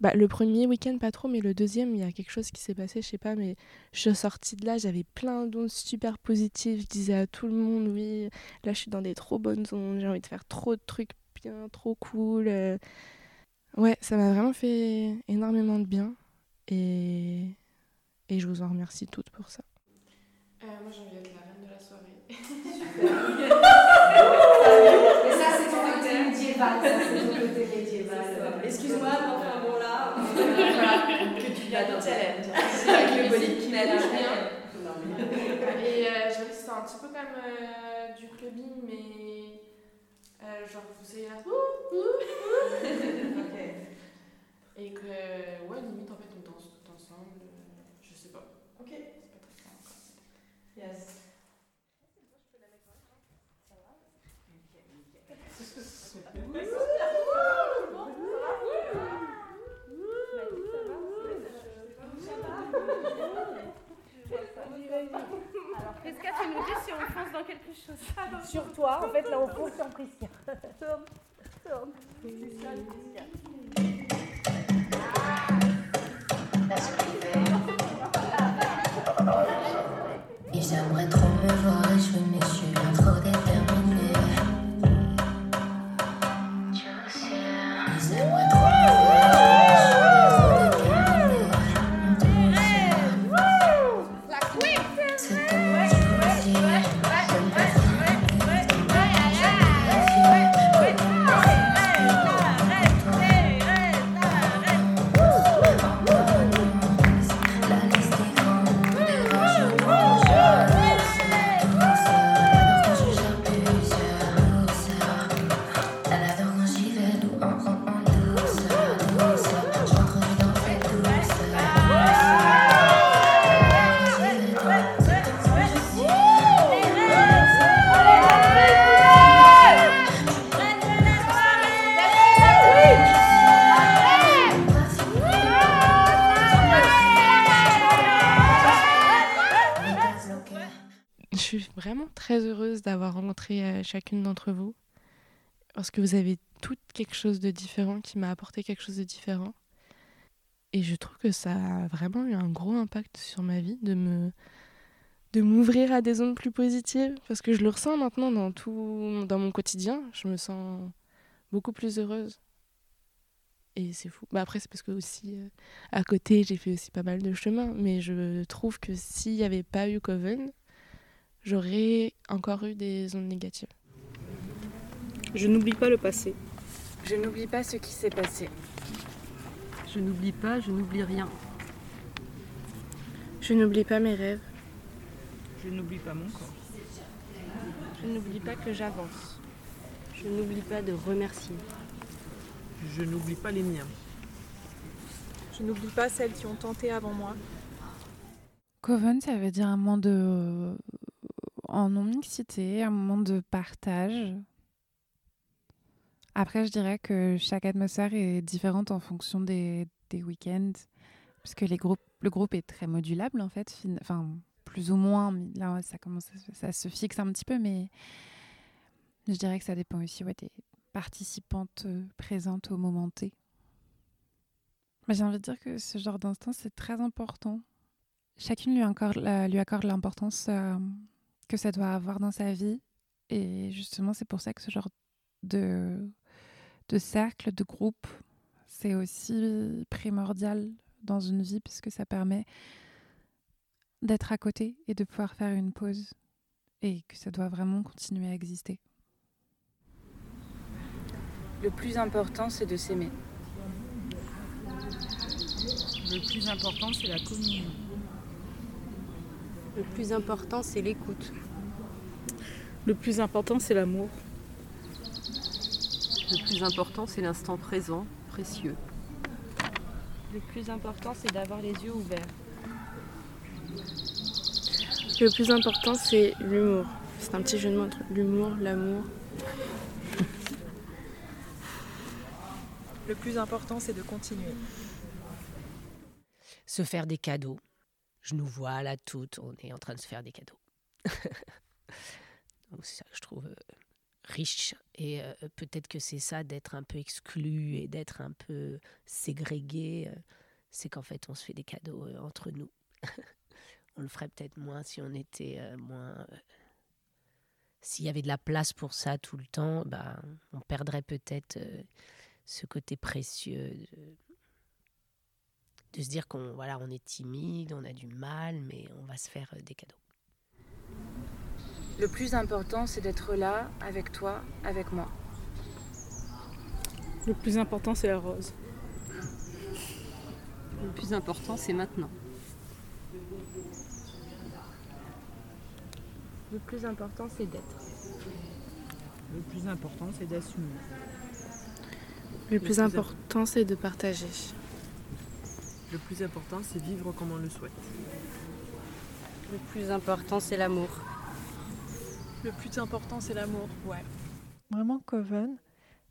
bah, 0.00 0.14
le 0.14 0.28
premier 0.28 0.66
week-end 0.66 0.96
pas 0.98 1.10
trop, 1.10 1.28
mais 1.28 1.40
le 1.40 1.54
deuxième, 1.54 1.94
il 1.94 2.00
y 2.00 2.04
a 2.04 2.12
quelque 2.12 2.30
chose 2.30 2.50
qui 2.50 2.60
s'est 2.62 2.74
passé, 2.74 3.02
je 3.02 3.08
sais 3.08 3.18
pas, 3.18 3.34
mais 3.34 3.56
je 3.92 4.00
suis 4.00 4.14
sortie 4.14 4.56
de 4.56 4.64
là, 4.64 4.78
j'avais 4.78 5.04
plein 5.14 5.46
d'ondes 5.46 5.68
super 5.68 6.18
positives, 6.18 6.80
je 6.82 6.86
disais 6.86 7.14
à 7.14 7.26
tout 7.26 7.46
le 7.46 7.52
monde, 7.54 7.88
oui, 7.88 8.30
là 8.64 8.72
je 8.72 8.78
suis 8.78 8.90
dans 8.90 9.02
des 9.02 9.14
trop 9.14 9.38
bonnes 9.38 9.66
ondes, 9.72 10.00
j'ai 10.00 10.08
envie 10.08 10.20
de 10.20 10.26
faire 10.26 10.44
trop 10.46 10.74
de 10.74 10.80
trucs 10.86 11.10
bien, 11.42 11.68
trop 11.70 11.94
cool. 11.94 12.48
Euh. 12.48 12.78
Ouais, 13.76 13.96
ça 14.00 14.16
m'a 14.16 14.32
vraiment 14.32 14.52
fait 14.52 15.14
énormément 15.28 15.78
de 15.78 15.86
bien. 15.86 16.14
Et, 16.68 17.56
et 18.28 18.38
je 18.38 18.46
vous 18.46 18.62
en 18.62 18.68
remercie 18.68 19.06
toutes 19.06 19.30
pour 19.30 19.48
ça. 19.48 19.62
Euh, 20.62 20.66
moi, 20.82 20.92
j'ai 20.92 21.00
envie 21.00 21.10
d'être 21.16 21.32
la 21.34 21.40
reine 21.40 21.64
de 21.64 21.70
la 21.70 21.78
soirée. 21.78 22.20
Mais 25.24 25.34
ça, 25.36 25.46
c'est 25.56 25.70
ton 25.70 25.82
côté 25.92 26.10
médiéval. 26.24 26.74
Ça, 26.82 26.88
c'est 27.00 27.20
ton 27.20 27.34
côté 27.34 27.62
médiéval. 27.76 28.24
Excuse-moi, 28.64 29.08
mais 29.10 29.32
enfin 29.36 29.56
bon, 29.64 29.74
là. 29.78 30.16
que 31.38 31.48
tu 31.52 31.62
viens 31.68 31.82
de 31.82 32.00
challenge. 32.00 32.48
C'est 32.72 32.90
avec 32.90 33.10
le 33.16 33.28
body 33.30 33.50
qui 33.56 33.68
n'allait 33.68 33.69
rien. 33.86 34.50
Et 35.84 36.06
euh, 36.06 36.10
j'avoue 36.30 36.48
que 36.50 36.54
c'était 36.54 36.70
un 36.70 36.82
petit 36.82 36.96
peu 37.00 37.08
comme 37.08 37.16
euh, 37.16 38.12
du 38.18 38.28
clubbing, 38.28 38.82
mais 38.84 39.60
euh, 40.42 40.66
genre 40.66 40.82
vous 40.98 41.04
savez 41.04 41.28
là. 41.28 41.34
ok. 41.44 41.52
Et 44.76 44.92
que, 44.92 45.00
ouais, 45.68 45.80
limite 45.82 46.10
en 46.10 46.16
fait 46.16 46.28
on 46.36 46.40
danse 46.50 46.68
tout 46.84 46.92
ensemble. 46.92 47.40
Euh, 47.42 47.46
je 48.02 48.14
sais 48.14 48.28
pas. 48.30 48.44
Ok. 48.78 48.88
C'est 48.88 49.32
pas 49.32 49.38
très 49.42 49.54
clair 49.62 49.74
encore. 49.74 49.96
Yes. 50.76 51.16
Alors, 65.76 65.94
qu'est-ce 66.02 66.18
que 66.18 66.22
tu 66.22 66.48
nous 66.48 66.64
dis 66.64 66.72
si 66.84 66.92
on 66.92 67.00
Sur 68.44 68.72
toi, 68.72 69.00
en 69.04 69.10
fait, 69.10 69.30
là, 69.30 69.38
on 69.40 69.46
fonce 69.46 69.72
sur. 69.80 70.28
Tourne, 70.80 71.04
tourne. 71.64 71.90
Et 80.52 80.60
j'aimerais 80.60 81.08
trop 81.08 81.28
me 81.28 81.52
voir 81.62 81.84
échouer, 81.92 82.20
mais 82.32 82.40
je 82.40 82.46
suis 82.46 82.66
bien 82.66 82.92
trop. 82.94 83.39
D'entre 144.30 144.52
vous 144.52 144.74
parce 145.74 145.90
que 145.90 146.00
vous 146.00 146.14
avez 146.14 146.38
toutes 146.62 146.80
quelque 146.94 147.14
chose 147.14 147.40
de 147.40 147.50
différent 147.50 148.00
qui 148.00 148.18
m'a 148.18 148.30
apporté 148.30 148.62
quelque 148.62 148.82
chose 148.82 148.96
de 148.96 149.04
différent. 149.04 149.54
Et 150.72 150.82
je 150.82 150.94
trouve 150.94 151.16
que 151.18 151.32
ça 151.32 151.52
a 151.52 151.88
vraiment 151.88 152.24
eu 152.26 152.34
un 152.34 152.48
gros 152.48 152.72
impact 152.72 153.16
sur 153.16 153.42
ma 153.42 153.60
vie 153.60 153.78
de 153.82 153.94
me 153.94 154.32
de 155.32 155.42
m'ouvrir 155.42 155.92
à 155.92 156.02
des 156.02 156.20
ondes 156.20 156.34
plus 156.34 156.50
positives 156.50 157.14
parce 157.28 157.40
que 157.40 157.52
je 157.52 157.62
le 157.62 157.68
ressens 157.68 157.96
maintenant 157.96 158.32
dans 158.32 158.52
tout 158.52 159.24
dans 159.26 159.38
mon 159.38 159.52
quotidien, 159.52 160.02
je 160.12 160.28
me 160.28 160.36
sens 160.36 160.90
beaucoup 161.52 161.72
plus 161.72 161.98
heureuse. 161.98 162.40
Et 163.76 163.92
c'est 163.92 164.08
fou. 164.08 164.26
Bah 164.32 164.42
après 164.42 164.60
c'est 164.60 164.68
parce 164.68 164.82
que 164.82 164.92
aussi 164.92 165.36
euh, 165.36 165.48
à 165.92 166.04
côté, 166.04 166.44
j'ai 166.44 166.56
fait 166.56 166.72
aussi 166.72 166.90
pas 166.90 167.02
mal 167.04 167.22
de 167.22 167.32
chemin, 167.34 167.72
mais 167.74 168.00
je 168.00 168.44
trouve 168.44 168.78
que 168.80 168.94
s'il 168.94 169.34
n'y 169.34 169.44
avait 169.44 169.62
pas 169.62 169.88
eu 169.88 170.00
Coven, 170.00 170.52
j'aurais 171.42 172.14
encore 172.28 172.64
eu 172.64 172.74
des 172.74 173.14
ondes 173.16 173.28
négatives. 173.28 173.68
Je 175.34 175.46
n'oublie 175.46 175.74
pas 175.74 175.88
le 175.88 175.96
passé. 175.96 176.34
Je 177.04 177.14
n'oublie 177.14 177.46
pas 177.46 177.62
ce 177.62 177.76
qui 177.76 177.92
s'est 177.92 178.10
passé. 178.10 178.48
Je 179.92 180.00
n'oublie 180.00 180.32
pas, 180.32 180.60
je 180.60 180.70
n'oublie 180.70 181.02
rien. 181.02 181.28
Je 183.40 183.54
n'oublie 183.54 183.84
pas 183.84 184.00
mes 184.00 184.14
rêves. 184.14 184.40
Je 185.64 185.70
n'oublie 185.70 185.98
pas 185.98 186.14
mon 186.14 186.28
corps. 186.30 186.52
Je 188.02 188.08
n'oublie 188.08 188.40
pas 188.40 188.56
que 188.56 188.72
j'avance. 188.72 189.38
Je 190.14 190.28
n'oublie 190.28 190.62
pas 190.62 190.82
de 190.82 190.92
remercier. 190.92 191.56
Je 192.96 193.02
n'oublie 193.02 193.34
pas 193.34 193.50
les 193.50 193.62
miens. 193.62 193.86
Je 195.56 195.62
n'oublie 195.62 195.88
pas 195.88 196.08
celles 196.08 196.32
qui 196.32 196.46
ont 196.46 196.54
tenté 196.54 196.90
avant 196.90 197.12
moi. 197.12 197.36
Coven, 198.80 199.20
ça 199.20 199.36
veut 199.36 199.50
dire 199.50 199.68
un 199.68 199.76
moment 199.76 199.98
de. 199.98 200.76
en 201.68 201.90
non-mixité, 201.90 202.82
un 202.82 202.90
moment 202.90 203.18
de 203.18 203.40
partage. 203.50 204.34
Après, 206.34 206.64
je 206.66 206.70
dirais 206.70 206.98
que 206.98 207.36
chaque 207.38 207.64
atmosphère 207.64 208.14
est 208.14 208.40
différente 208.42 208.90
en 208.90 209.00
fonction 209.00 209.40
des, 209.40 209.88
week-ends. 210.12 210.72
Parce 211.42 211.54
que 211.54 211.64
le 211.64 212.30
groupe 212.30 212.54
est 212.54 212.66
très 212.66 212.86
modulable, 212.86 213.40
en 213.40 213.48
fait. 213.48 213.70
fin- 213.70 213.96
Enfin, 214.00 214.28
plus 214.64 214.90
ou 214.90 214.96
moins. 214.96 215.32
Là, 215.56 215.80
ça 215.82 215.98
commence 215.98 216.30
ça 216.52 216.72
se 216.72 216.88
fixe 216.88 217.18
un 217.18 217.32
petit 217.32 217.44
peu, 217.44 217.58
mais 217.58 217.88
je 219.26 219.32
dirais 219.34 219.58
que 219.58 219.64
ça 219.64 219.74
dépend 219.74 220.02
aussi 220.02 220.24
des 220.24 220.50
participantes 220.92 221.84
euh, 221.86 222.04
présentes 222.16 222.70
au 222.70 222.76
moment 222.76 223.10
T. 223.10 223.32
Mais 225.08 225.14
J'ai 225.14 225.24
envie 225.24 225.38
de 225.38 225.42
dire 225.42 225.58
que 225.58 225.78
ce 225.78 225.98
genre 225.98 226.18
d'instant, 226.18 226.52
c'est 226.52 226.74
très 226.74 227.00
important. 227.00 227.60
Chacune 228.36 228.74
lui 228.74 228.82
accorde, 228.82 229.18
lui 229.50 229.58
accorde 229.58 229.84
l'importance 229.84 230.46
euh, 230.48 230.74
que 231.48 231.56
ça 231.56 231.72
doit 231.72 231.92
avoir 231.92 232.20
dans 232.20 232.30
sa 232.30 232.52
vie. 232.52 232.80
Et 233.28 233.70
justement, 233.70 234.12
c'est 234.14 234.24
pour 234.24 234.40
ça 234.40 234.52
que 234.52 234.62
ce 234.62 234.70
genre 234.70 234.88
de, 235.42 236.10
de 236.90 236.98
cercle, 236.98 237.52
de 237.52 237.62
groupe, 237.62 238.06
c'est 238.66 238.94
aussi 238.94 239.86
primordial 239.90 240.68
dans 241.04 241.20
une 241.20 241.40
vie 241.40 241.60
puisque 241.60 241.90
ça 241.90 242.04
permet 242.04 242.44
d'être 244.02 244.32
à 244.32 244.38
côté 244.38 244.76
et 244.88 244.94
de 244.94 245.04
pouvoir 245.04 245.34
faire 245.34 245.54
une 245.54 245.72
pause 245.72 246.12
et 246.82 247.02
que 247.02 247.16
ça 247.16 247.30
doit 247.30 247.48
vraiment 247.48 247.84
continuer 247.84 248.26
à 248.26 248.34
exister. 248.34 248.80
Le 251.62 251.70
plus 251.70 251.96
important, 251.96 252.50
c'est 252.50 252.66
de 252.66 252.76
s'aimer. 252.76 253.10
Le 256.10 256.26
plus 256.26 256.48
important, 256.48 256.92
c'est 256.92 257.06
la 257.06 257.20
communion. 257.20 257.70
Le 259.76 259.84
plus 259.94 260.12
important, 260.12 260.64
c'est 260.64 260.82
l'écoute. 260.82 261.32
Le 262.84 262.94
plus 262.96 263.20
important, 263.20 263.60
c'est 263.60 263.74
l'amour. 263.74 264.08
Le 266.30 266.44
plus 266.44 266.62
important, 266.62 267.06
c'est 267.06 267.20
l'instant 267.20 267.56
présent, 267.56 268.06
précieux. 268.28 268.76
Le 270.32 270.38
plus 270.38 270.70
important, 270.70 271.12
c'est 271.12 271.32
d'avoir 271.32 271.60
les 271.60 271.72
yeux 271.72 271.92
ouverts. 271.92 272.26
Le 275.20 275.34
plus 275.34 275.50
important, 275.50 275.94
c'est 275.94 276.34
l'humour. 276.38 276.86
C'est 277.18 277.34
un 277.34 277.42
petit 277.42 277.58
jeu 277.58 277.70
de 277.70 277.76
mots 277.76 277.84
entre 277.86 277.98
l'humour, 278.10 278.50
l'amour. 278.60 279.02
Le 283.08 283.14
plus 283.16 283.36
important, 283.36 283.80
c'est 283.80 283.92
de 283.92 284.02
continuer. 284.02 284.54
Se 286.64 286.84
faire 286.84 287.08
des 287.08 287.18
cadeaux. 287.18 287.58
Je 288.20 288.36
nous 288.36 288.46
vois 288.46 288.84
là 288.84 288.96
toutes, 288.96 289.40
on 289.40 289.52
est 289.58 289.72
en 289.72 289.78
train 289.78 289.94
de 289.94 290.00
se 290.00 290.06
faire 290.06 290.22
des 290.22 290.30
cadeaux. 290.30 290.58
c'est 292.82 292.98
ça 292.98 293.04
que 293.04 293.16
je 293.16 293.20
trouve 293.20 293.46
euh, 293.46 293.54
riche. 294.24 294.74
Et 294.94 295.22
euh, 295.22 295.34
peut-être 295.56 295.88
que 295.88 295.98
c'est 295.98 296.18
ça 296.18 296.44
d'être 296.44 296.74
un 296.74 296.82
peu 296.82 296.98
exclu 296.98 297.76
et 297.76 297.88
d'être 297.88 298.20
un 298.20 298.32
peu 298.32 298.78
ségrégué. 299.06 300.10
Euh, 300.10 300.18
c'est 300.70 300.88
qu'en 300.88 301.02
fait, 301.02 301.28
on 301.28 301.34
se 301.34 301.44
fait 301.44 301.54
des 301.54 301.64
cadeaux 301.64 302.06
entre 302.18 302.50
nous. 302.50 302.70
on 303.96 304.02
le 304.02 304.08
ferait 304.08 304.28
peut-être 304.28 304.56
moins 304.56 304.82
si 304.82 305.00
on 305.00 305.12
était 305.14 305.60
moins. 305.76 306.26
S'il 307.80 308.04
y 308.04 308.08
avait 308.08 308.22
de 308.22 308.28
la 308.28 308.38
place 308.38 308.72
pour 308.72 308.92
ça 308.92 309.18
tout 309.18 309.36
le 309.36 309.46
temps, 309.46 309.84
bah, 309.84 310.22
on 310.52 310.60
perdrait 310.60 311.02
peut-être 311.02 311.58
ce 312.44 312.66
côté 312.66 312.96
précieux 312.96 313.70
de, 313.70 314.16
de 315.94 316.02
se 316.02 316.08
dire 316.08 316.28
qu'on 316.28 316.52
voilà, 316.52 316.78
on 316.78 316.90
est 316.90 317.04
timide, 317.04 317.72
on 317.72 317.84
a 317.84 317.92
du 317.92 318.06
mal, 318.06 318.60
mais 318.60 318.86
on 318.98 319.04
va 319.04 319.16
se 319.16 319.28
faire 319.28 319.52
des 319.62 319.74
cadeaux. 319.74 319.96
Le 322.00 322.08
plus 322.08 322.34
important, 322.34 322.86
c'est 322.86 323.02
d'être 323.02 323.34
là, 323.34 323.68
avec 323.82 324.10
toi, 324.10 324.40
avec 324.64 324.90
moi. 324.90 325.06
Le 327.26 327.34
plus 327.34 327.58
important, 327.58 327.94
c'est 327.94 328.06
la 328.06 328.16
rose. 328.16 328.54
Le 330.82 330.88
plus 330.94 331.12
important, 331.12 331.58
c'est 331.58 331.74
maintenant. 331.74 332.08
Le 336.50 336.58
plus 336.58 336.86
important, 336.86 337.26
c'est 337.36 337.44
d'être. 337.44 337.76
Le 339.34 339.40
plus 339.42 339.68
important, 339.68 340.08
c'est 340.18 340.26
d'assumer. 340.26 340.66
Le, 342.50 342.58
plus, 342.58 342.80
important, 342.80 343.44
c'est 343.44 343.66
de 343.66 343.74
partager. 343.74 344.26
Le 345.92 345.98
plus 345.98 346.22
important, 346.22 346.60
c'est 346.62 346.82
vivre 346.82 347.12
comme 347.12 347.30
on 347.32 347.36
le 347.36 347.50
souhaite. 347.50 347.70
Le 349.52 349.58
plus 349.70 349.90
important, 349.90 350.40
c'est 350.40 350.56
l'amour. 350.56 350.88
Le 352.42 352.52
plus 352.52 352.78
important, 352.78 353.20
c'est 353.20 353.34
l'amour, 353.34 353.68
ouais. 353.84 354.02
Vraiment, 354.70 355.00
Coven, 355.04 355.56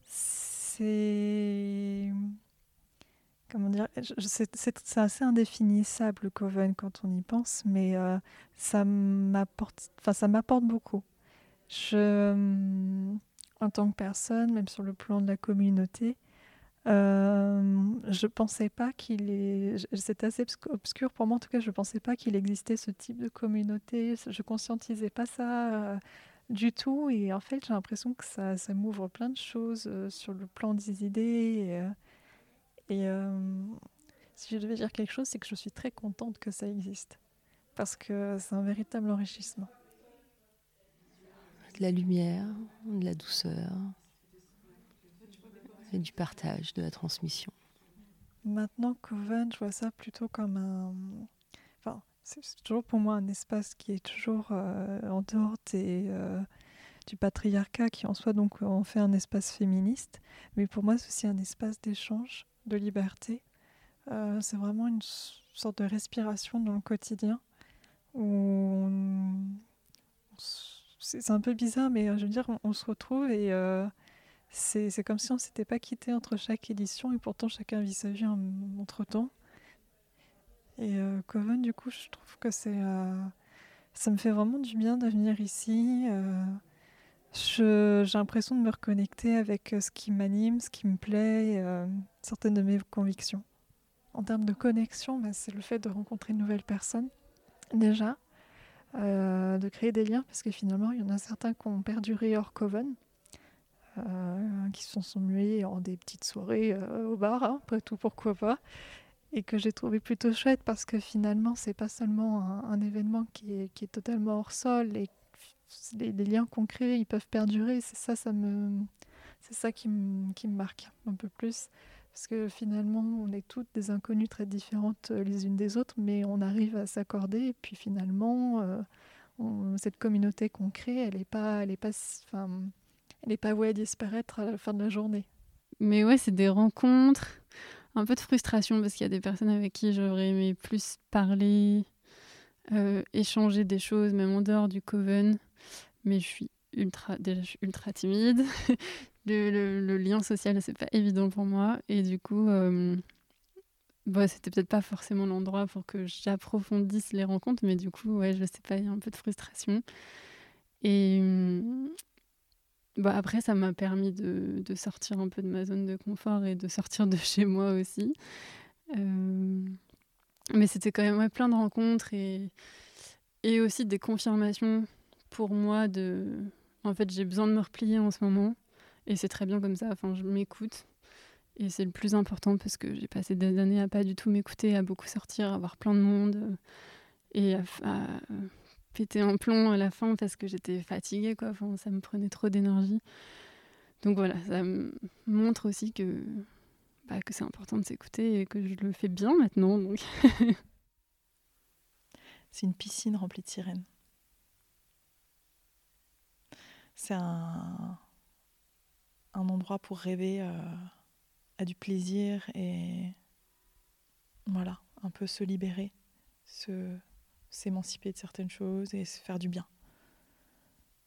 c'est. 0.06 2.12
Comment 3.52 3.70
dire 3.70 3.88
C'est 4.20 4.98
assez 4.98 5.24
indéfinissable, 5.24 6.30
Coven, 6.30 6.76
quand 6.76 7.02
on 7.04 7.18
y 7.18 7.22
pense, 7.22 7.64
mais 7.66 7.96
euh, 7.96 8.20
ça 8.56 8.86
m'apporte 8.86 9.90
beaucoup. 10.62 11.02
Je, 11.68 12.32
en 13.60 13.70
tant 13.72 13.90
que 13.90 13.96
personne, 13.96 14.54
même 14.54 14.68
sur 14.68 14.84
le 14.84 14.94
plan 14.94 15.22
de 15.22 15.28
la 15.28 15.38
communauté, 15.38 16.16
euh, 16.88 17.94
je 18.08 18.28
pensais 18.28 18.70
pas 18.70 18.94
qu'il 18.94 19.30
est. 19.30 19.86
C'est 19.94 20.24
assez 20.24 20.46
obscur 20.70 21.12
pour 21.12 21.28
moi, 21.28 21.38
en 21.38 21.40
tout 21.40 21.50
cas, 21.50 21.60
je 21.60 21.72
pensais 21.72 22.00
pas 22.00 22.16
qu'il 22.16 22.36
existait 22.36 22.78
ce 22.78 22.92
type 22.92 23.18
de 23.18 23.30
communauté. 23.30 24.16
Je 24.28 24.42
conscientisais 24.42 25.10
pas 25.10 25.26
ça 25.26 25.74
euh, 25.74 25.98
du 26.50 26.72
tout. 26.72 27.10
Et 27.10 27.34
en 27.34 27.40
fait, 27.40 27.66
j'ai 27.66 27.74
l'impression 27.74 28.14
que 28.14 28.24
ça, 28.24 28.58
ça 28.58 28.74
m'ouvre 28.74 29.08
plein 29.08 29.30
de 29.30 29.38
choses 29.38 29.86
euh, 29.88 30.10
sur 30.10 30.34
le 30.34 30.48
plan 30.48 30.74
des 30.74 31.04
idées. 31.04 31.84
Et, 32.90 32.96
et 32.96 33.10
si 34.36 34.56
je 34.56 34.60
devais 34.60 34.76
dire 34.76 34.92
quelque 34.92 35.12
chose, 35.12 35.28
c'est 35.28 35.40
que 35.40 35.48
je 35.48 35.56
suis 35.56 35.72
très 35.72 35.92
contente 35.92 36.40
que 36.40 36.50
ça 36.50 36.68
existe. 36.68 37.20
Parce 37.76 37.96
que 37.96 38.38
c'est 38.40 38.56
un 38.56 38.62
véritable 38.62 39.12
enrichissement. 39.12 39.68
De 41.78 41.84
la 41.84 41.92
lumière, 41.92 42.46
de 42.86 43.06
la 43.06 43.14
douceur, 43.14 43.72
et 45.94 46.00
du 46.00 46.14
partage, 46.14 46.74
de 46.74 46.82
la 46.82 46.92
transmission. 46.92 47.52
Maintenant, 48.46 48.96
Coven, 49.02 49.52
je 49.52 49.60
vois 49.60 49.72
ça 49.72 49.92
plutôt 49.92 50.28
comme 50.28 50.58
un. 50.58 50.94
Enfin, 51.80 52.02
c'est 52.24 52.42
toujours 52.64 52.84
pour 52.84 53.00
moi 53.00 53.16
un 53.16 53.28
espace 53.28 53.76
qui 53.76 53.92
est 53.92 54.04
toujours 54.04 54.48
euh, 54.52 55.02
en 55.10 55.22
dehors 55.22 55.56
euh, 55.74 56.42
du 57.08 57.18
patriarcat, 57.18 57.90
qui 57.90 58.08
en 58.08 58.14
soi 58.14 58.34
donc 58.34 58.62
en 58.62 58.84
fait 58.84 59.00
un 59.00 59.12
espace 59.12 59.52
féministe. 59.52 60.22
Mais 60.56 60.68
pour 60.68 60.84
moi, 60.84 60.98
c'est 60.98 61.10
aussi 61.10 61.28
un 61.28 61.38
espace 61.38 61.82
d'échange, 61.82 62.48
de 62.66 62.78
liberté. 62.78 63.42
Euh, 64.10 64.40
c'est 64.42 64.58
vraiment 64.58 64.88
une 64.88 65.02
sorte 65.54 65.80
de 65.80 65.84
respiration 65.84 66.60
dans 66.60 66.74
le 66.74 66.82
quotidien 66.82 67.40
où 68.16 68.90
c'est 70.98 71.30
un 71.30 71.42
peu 71.42 71.54
bizarre, 71.54 71.90
mais 71.90 72.06
je 72.18 72.26
veux 72.26 72.32
dire, 72.32 72.50
on, 72.50 72.60
on 72.64 72.74
se 72.74 72.86
retrouve 72.86 73.30
et 73.30 73.52
c'est 74.52 75.04
comme 75.04 75.20
si 75.20 75.32
on 75.32 75.38
s'était 75.38 75.66
pas 75.66 75.80
quitté 75.80 76.14
entre 76.14 76.38
chaque 76.38 76.70
édition 76.70 77.14
et 77.14 77.18
pourtant 77.18 77.48
chacun 77.48 77.82
vit 77.82 77.94
sa 77.94 78.10
vie 78.10 78.26
entre 78.80 79.04
temps. 79.04 79.30
Et 80.80 80.98
euh, 80.98 81.22
Coven, 81.28 81.62
du 81.62 81.74
coup, 81.74 81.90
je 81.92 82.10
trouve 82.10 82.38
que 82.40 82.52
c'est. 82.52 82.74
Euh, 82.74 83.22
ça 83.94 84.12
me 84.12 84.18
fait 84.18 84.32
vraiment 84.32 84.60
du 84.60 84.78
bien 84.78 84.98
de 84.98 85.08
venir 85.08 85.40
ici. 85.42 86.08
Euh, 86.10 86.46
j'ai 87.34 88.18
l'impression 88.18 88.56
de 88.56 88.62
me 88.62 88.72
reconnecter 88.72 89.36
avec 89.36 89.76
ce 89.80 89.92
qui 89.92 90.12
m'anime, 90.12 90.62
ce 90.62 90.70
qui 90.70 90.88
me 90.88 90.98
plaît, 90.98 91.64
certaines 92.22 92.56
de 92.56 92.62
mes 92.62 92.80
convictions. 92.90 93.44
En 94.14 94.24
termes 94.24 94.46
de 94.46 94.54
connexion, 94.54 95.20
bah, 95.20 95.34
c'est 95.34 95.54
le 95.54 95.62
fait 95.62 95.80
de 95.80 95.90
rencontrer 95.90 96.34
de 96.34 96.40
nouvelles 96.40 96.64
personnes, 96.64 97.10
déjà, 97.74 98.18
de 98.96 99.70
créer 99.70 99.92
des 99.92 100.06
liens, 100.06 100.24
parce 100.24 100.42
que 100.42 100.50
finalement, 100.50 100.92
il 100.92 101.02
y 101.02 101.04
en 101.04 101.10
a 101.10 101.20
certains 101.20 101.54
qui 101.54 101.68
ont 101.68 101.84
perduré 101.84 102.36
hors 102.36 102.52
Coven. 102.52 102.96
Euh, 103.98 104.70
qui 104.72 104.84
se 104.84 105.02
sont 105.02 105.20
mués 105.20 105.66
en 105.66 105.82
des 105.82 105.98
petites 105.98 106.24
soirées 106.24 106.74
euh, 106.74 107.08
au 107.08 107.18
bar, 107.18 107.44
hein, 107.44 107.60
après 107.64 107.82
tout, 107.82 107.98
pourquoi 107.98 108.36
pas, 108.36 108.60
et 109.34 109.44
que 109.44 109.58
j'ai 109.58 109.72
trouvé 109.72 110.00
plutôt 110.00 110.32
chouette 110.32 110.62
parce 110.64 110.86
que 110.86 111.00
finalement, 111.00 111.56
c'est 111.56 111.74
pas 111.74 111.90
seulement 111.90 112.44
un, 112.66 112.80
événement 112.82 113.26
qui 113.34 113.54
est, 113.54 113.74
qui 113.74 113.86
est, 113.86 113.88
totalement 113.88 114.40
hors 114.40 114.52
sol 114.52 114.96
et 114.96 115.10
les, 115.98 116.12
liens 116.12 116.46
qu'on 116.46 116.66
crée, 116.66 116.98
ils 116.98 117.06
peuvent 117.06 117.28
perdurer. 117.28 117.82
C'est 117.82 117.98
ça, 117.98 118.16
ça 118.16 118.32
me, 118.32 118.86
c'est 119.42 119.56
ça 119.56 119.72
qui 119.72 119.90
me, 119.90 120.32
marque 120.48 120.90
un 121.08 121.14
peu 121.14 121.28
plus. 121.30 121.68
Parce 122.14 122.28
que 122.28 122.48
finalement, 122.48 123.02
on 123.02 123.32
est 123.32 123.48
toutes 123.48 123.68
des 123.74 123.92
inconnues 123.92 124.28
très 124.28 124.46
différentes 124.46 125.12
euh, 125.12 125.24
les 125.24 125.46
unes 125.48 125.58
des 125.58 125.78
autres, 125.78 125.96
mais 125.98 126.26
on 126.26 126.42
arrive 126.42 126.76
à 126.78 126.86
s'accorder. 126.86 127.40
Et 127.48 127.54
puis 127.54 127.76
finalement, 127.76 128.64
cette 129.78 129.98
communauté 129.98 130.50
qu'on 130.50 130.70
crée, 130.70 130.98
elle 130.98 131.18
n'est 131.18 131.26
pas, 131.26 131.64
elle 131.64 131.72
est 131.72 131.78
pas, 131.78 131.92
enfin, 132.28 132.50
elle 133.24 133.30
n'est 133.30 133.38
pas 133.38 133.54
vouée 133.54 133.70
à 133.70 133.74
disparaître 133.74 134.40
à 134.40 134.46
la 134.46 134.58
fin 134.58 134.74
de 134.74 134.84
la 134.84 134.90
journée. 134.90 135.26
Mais 135.80 136.04
ouais, 136.04 136.18
c'est 136.18 136.34
des 136.34 136.50
rencontres, 136.50 137.42
un 137.96 138.06
peu 138.06 138.16
de 138.16 138.20
frustration 138.20 138.82
parce 138.82 138.94
qu'il 138.94 139.06
y 139.06 139.06
a 139.06 139.10
des 139.10 139.22
personnes 139.22 139.50
avec 139.50 139.74
qui 139.74 139.94
j'aurais 139.94 140.30
aimé 140.30 140.54
plus 140.54 140.98
parler, 141.12 141.84
euh, 142.72 143.04
échanger 143.14 143.64
des 143.64 143.80
choses, 143.80 144.14
même 144.14 144.32
en 144.32 144.42
dehors 144.42 144.68
du 144.68 144.82
coven. 144.82 145.38
Mais 146.06 146.20
je 146.20 146.26
suis 146.26 146.50
ultra, 146.74 147.18
déjà, 147.18 147.42
ultra 147.62 147.94
timide. 147.94 148.44
le, 149.26 149.98
lien 149.98 150.22
social, 150.22 150.62
c'est 150.62 150.78
pas 150.78 150.88
évident 150.92 151.30
pour 151.30 151.46
moi. 151.46 151.80
Et 151.88 152.04
du 152.04 152.20
coup, 152.20 152.48
euh, 152.50 152.96
bah, 154.06 154.28
c'était 154.28 154.52
peut-être 154.52 154.68
pas 154.68 154.82
forcément 154.82 155.26
l'endroit 155.26 155.68
pour 155.68 155.86
que 155.86 156.06
j'approfondisse 156.06 157.14
les 157.14 157.24
rencontres, 157.24 157.64
mais 157.66 157.76
du 157.76 157.92
coup, 157.92 158.18
ouais, 158.18 158.34
je 158.34 158.44
sais 158.46 158.62
pas, 158.68 158.78
il 158.78 158.86
y 158.86 158.88
a 158.88 158.92
un 158.92 159.00
peu 159.00 159.12
de 159.12 159.16
frustration. 159.16 159.82
Et, 160.84 161.22
bah 162.98 163.16
après, 163.16 163.42
ça 163.42 163.56
m'a 163.56 163.74
permis 163.74 164.12
de, 164.12 164.62
de, 164.66 164.76
sortir 164.76 165.20
un 165.20 165.30
peu 165.30 165.42
de 165.42 165.48
ma 165.48 165.66
zone 165.66 165.86
de 165.86 165.96
confort 165.96 166.46
et 166.46 166.56
de 166.56 166.68
sortir 166.68 167.08
de 167.08 167.18
chez 167.18 167.46
moi 167.46 167.72
aussi. 167.74 168.14
Euh, 168.98 169.66
mais 170.54 170.68
c'était 170.68 170.92
quand 170.92 171.04
même 171.04 171.30
plein 171.30 171.50
de 171.50 171.56
rencontres 171.56 172.14
et, 172.14 172.50
et 173.44 173.62
aussi 173.62 173.86
des 173.86 174.00
confirmations 174.00 174.86
pour 175.30 175.52
moi 175.52 175.88
de... 175.88 176.26
En 176.84 176.94
fait, 176.94 177.12
j'ai 177.12 177.26
besoin 177.26 177.48
de 177.48 177.54
me 177.54 177.60
replier 177.60 178.00
en 178.00 178.10
ce 178.10 178.24
moment 178.24 178.56
et 179.06 179.16
c'est 179.16 179.28
très 179.28 179.46
bien 179.46 179.62
comme 179.62 179.76
ça. 179.76 179.88
Enfin, 179.92 180.14
je 180.16 180.24
m'écoute 180.24 180.86
et 181.58 181.70
c'est 181.70 181.86
le 181.86 181.92
plus 181.92 182.16
important 182.16 182.58
parce 182.58 182.78
que 182.78 182.96
j'ai 182.96 183.08
passé 183.08 183.36
des 183.36 183.60
années 183.60 183.82
à 183.82 183.88
pas 183.88 184.04
du 184.04 184.16
tout 184.16 184.30
m'écouter, 184.30 184.76
à 184.76 184.82
beaucoup 184.82 185.08
sortir, 185.08 185.54
à 185.54 185.58
voir 185.58 185.78
plein 185.78 185.94
de 185.94 186.00
monde 186.00 186.58
et 187.34 187.56
à, 187.56 187.64
à 187.84 188.08
pété 188.94 189.22
un 189.22 189.38
plomb 189.38 189.72
à 189.72 189.78
la 189.78 189.92
fin 189.92 190.16
parce 190.16 190.36
que 190.36 190.48
j'étais 190.48 190.82
fatiguée, 190.82 191.36
quoi. 191.36 191.54
Ça 191.78 191.90
me 191.90 192.00
prenait 192.00 192.30
trop 192.30 192.50
d'énergie. 192.50 193.02
Donc 194.02 194.18
voilà, 194.18 194.42
ça 194.46 194.64
me 194.64 194.94
montre 195.28 195.68
aussi 195.68 195.92
que, 195.92 196.24
bah, 197.08 197.20
que 197.22 197.34
c'est 197.34 197.44
important 197.44 197.78
de 197.78 197.86
s'écouter 197.86 198.42
et 198.42 198.46
que 198.46 198.66
je 198.66 198.76
le 198.76 198.92
fais 198.92 199.10
bien 199.10 199.36
maintenant. 199.38 199.78
Donc. 199.78 200.00
c'est 202.52 202.66
une 202.66 202.74
piscine 202.74 203.16
remplie 203.16 203.42
de 203.42 203.48
sirènes. 203.48 203.84
C'est 206.96 207.14
un. 207.14 207.98
endroit 209.34 209.80
pour 209.80 209.98
rêver 210.00 210.42
à 211.58 211.66
du 211.66 211.76
plaisir 211.76 212.50
et 212.56 213.14
voilà, 214.46 214.80
un 215.04 215.10
peu 215.10 215.28
se 215.28 215.44
libérer, 215.44 215.92
se 216.46 216.98
s'émanciper 217.50 218.12
de 218.12 218.18
certaines 218.18 218.50
choses 218.50 218.94
et 218.94 219.06
se 219.06 219.20
faire 219.20 219.40
du 219.40 219.50
bien. 219.50 219.66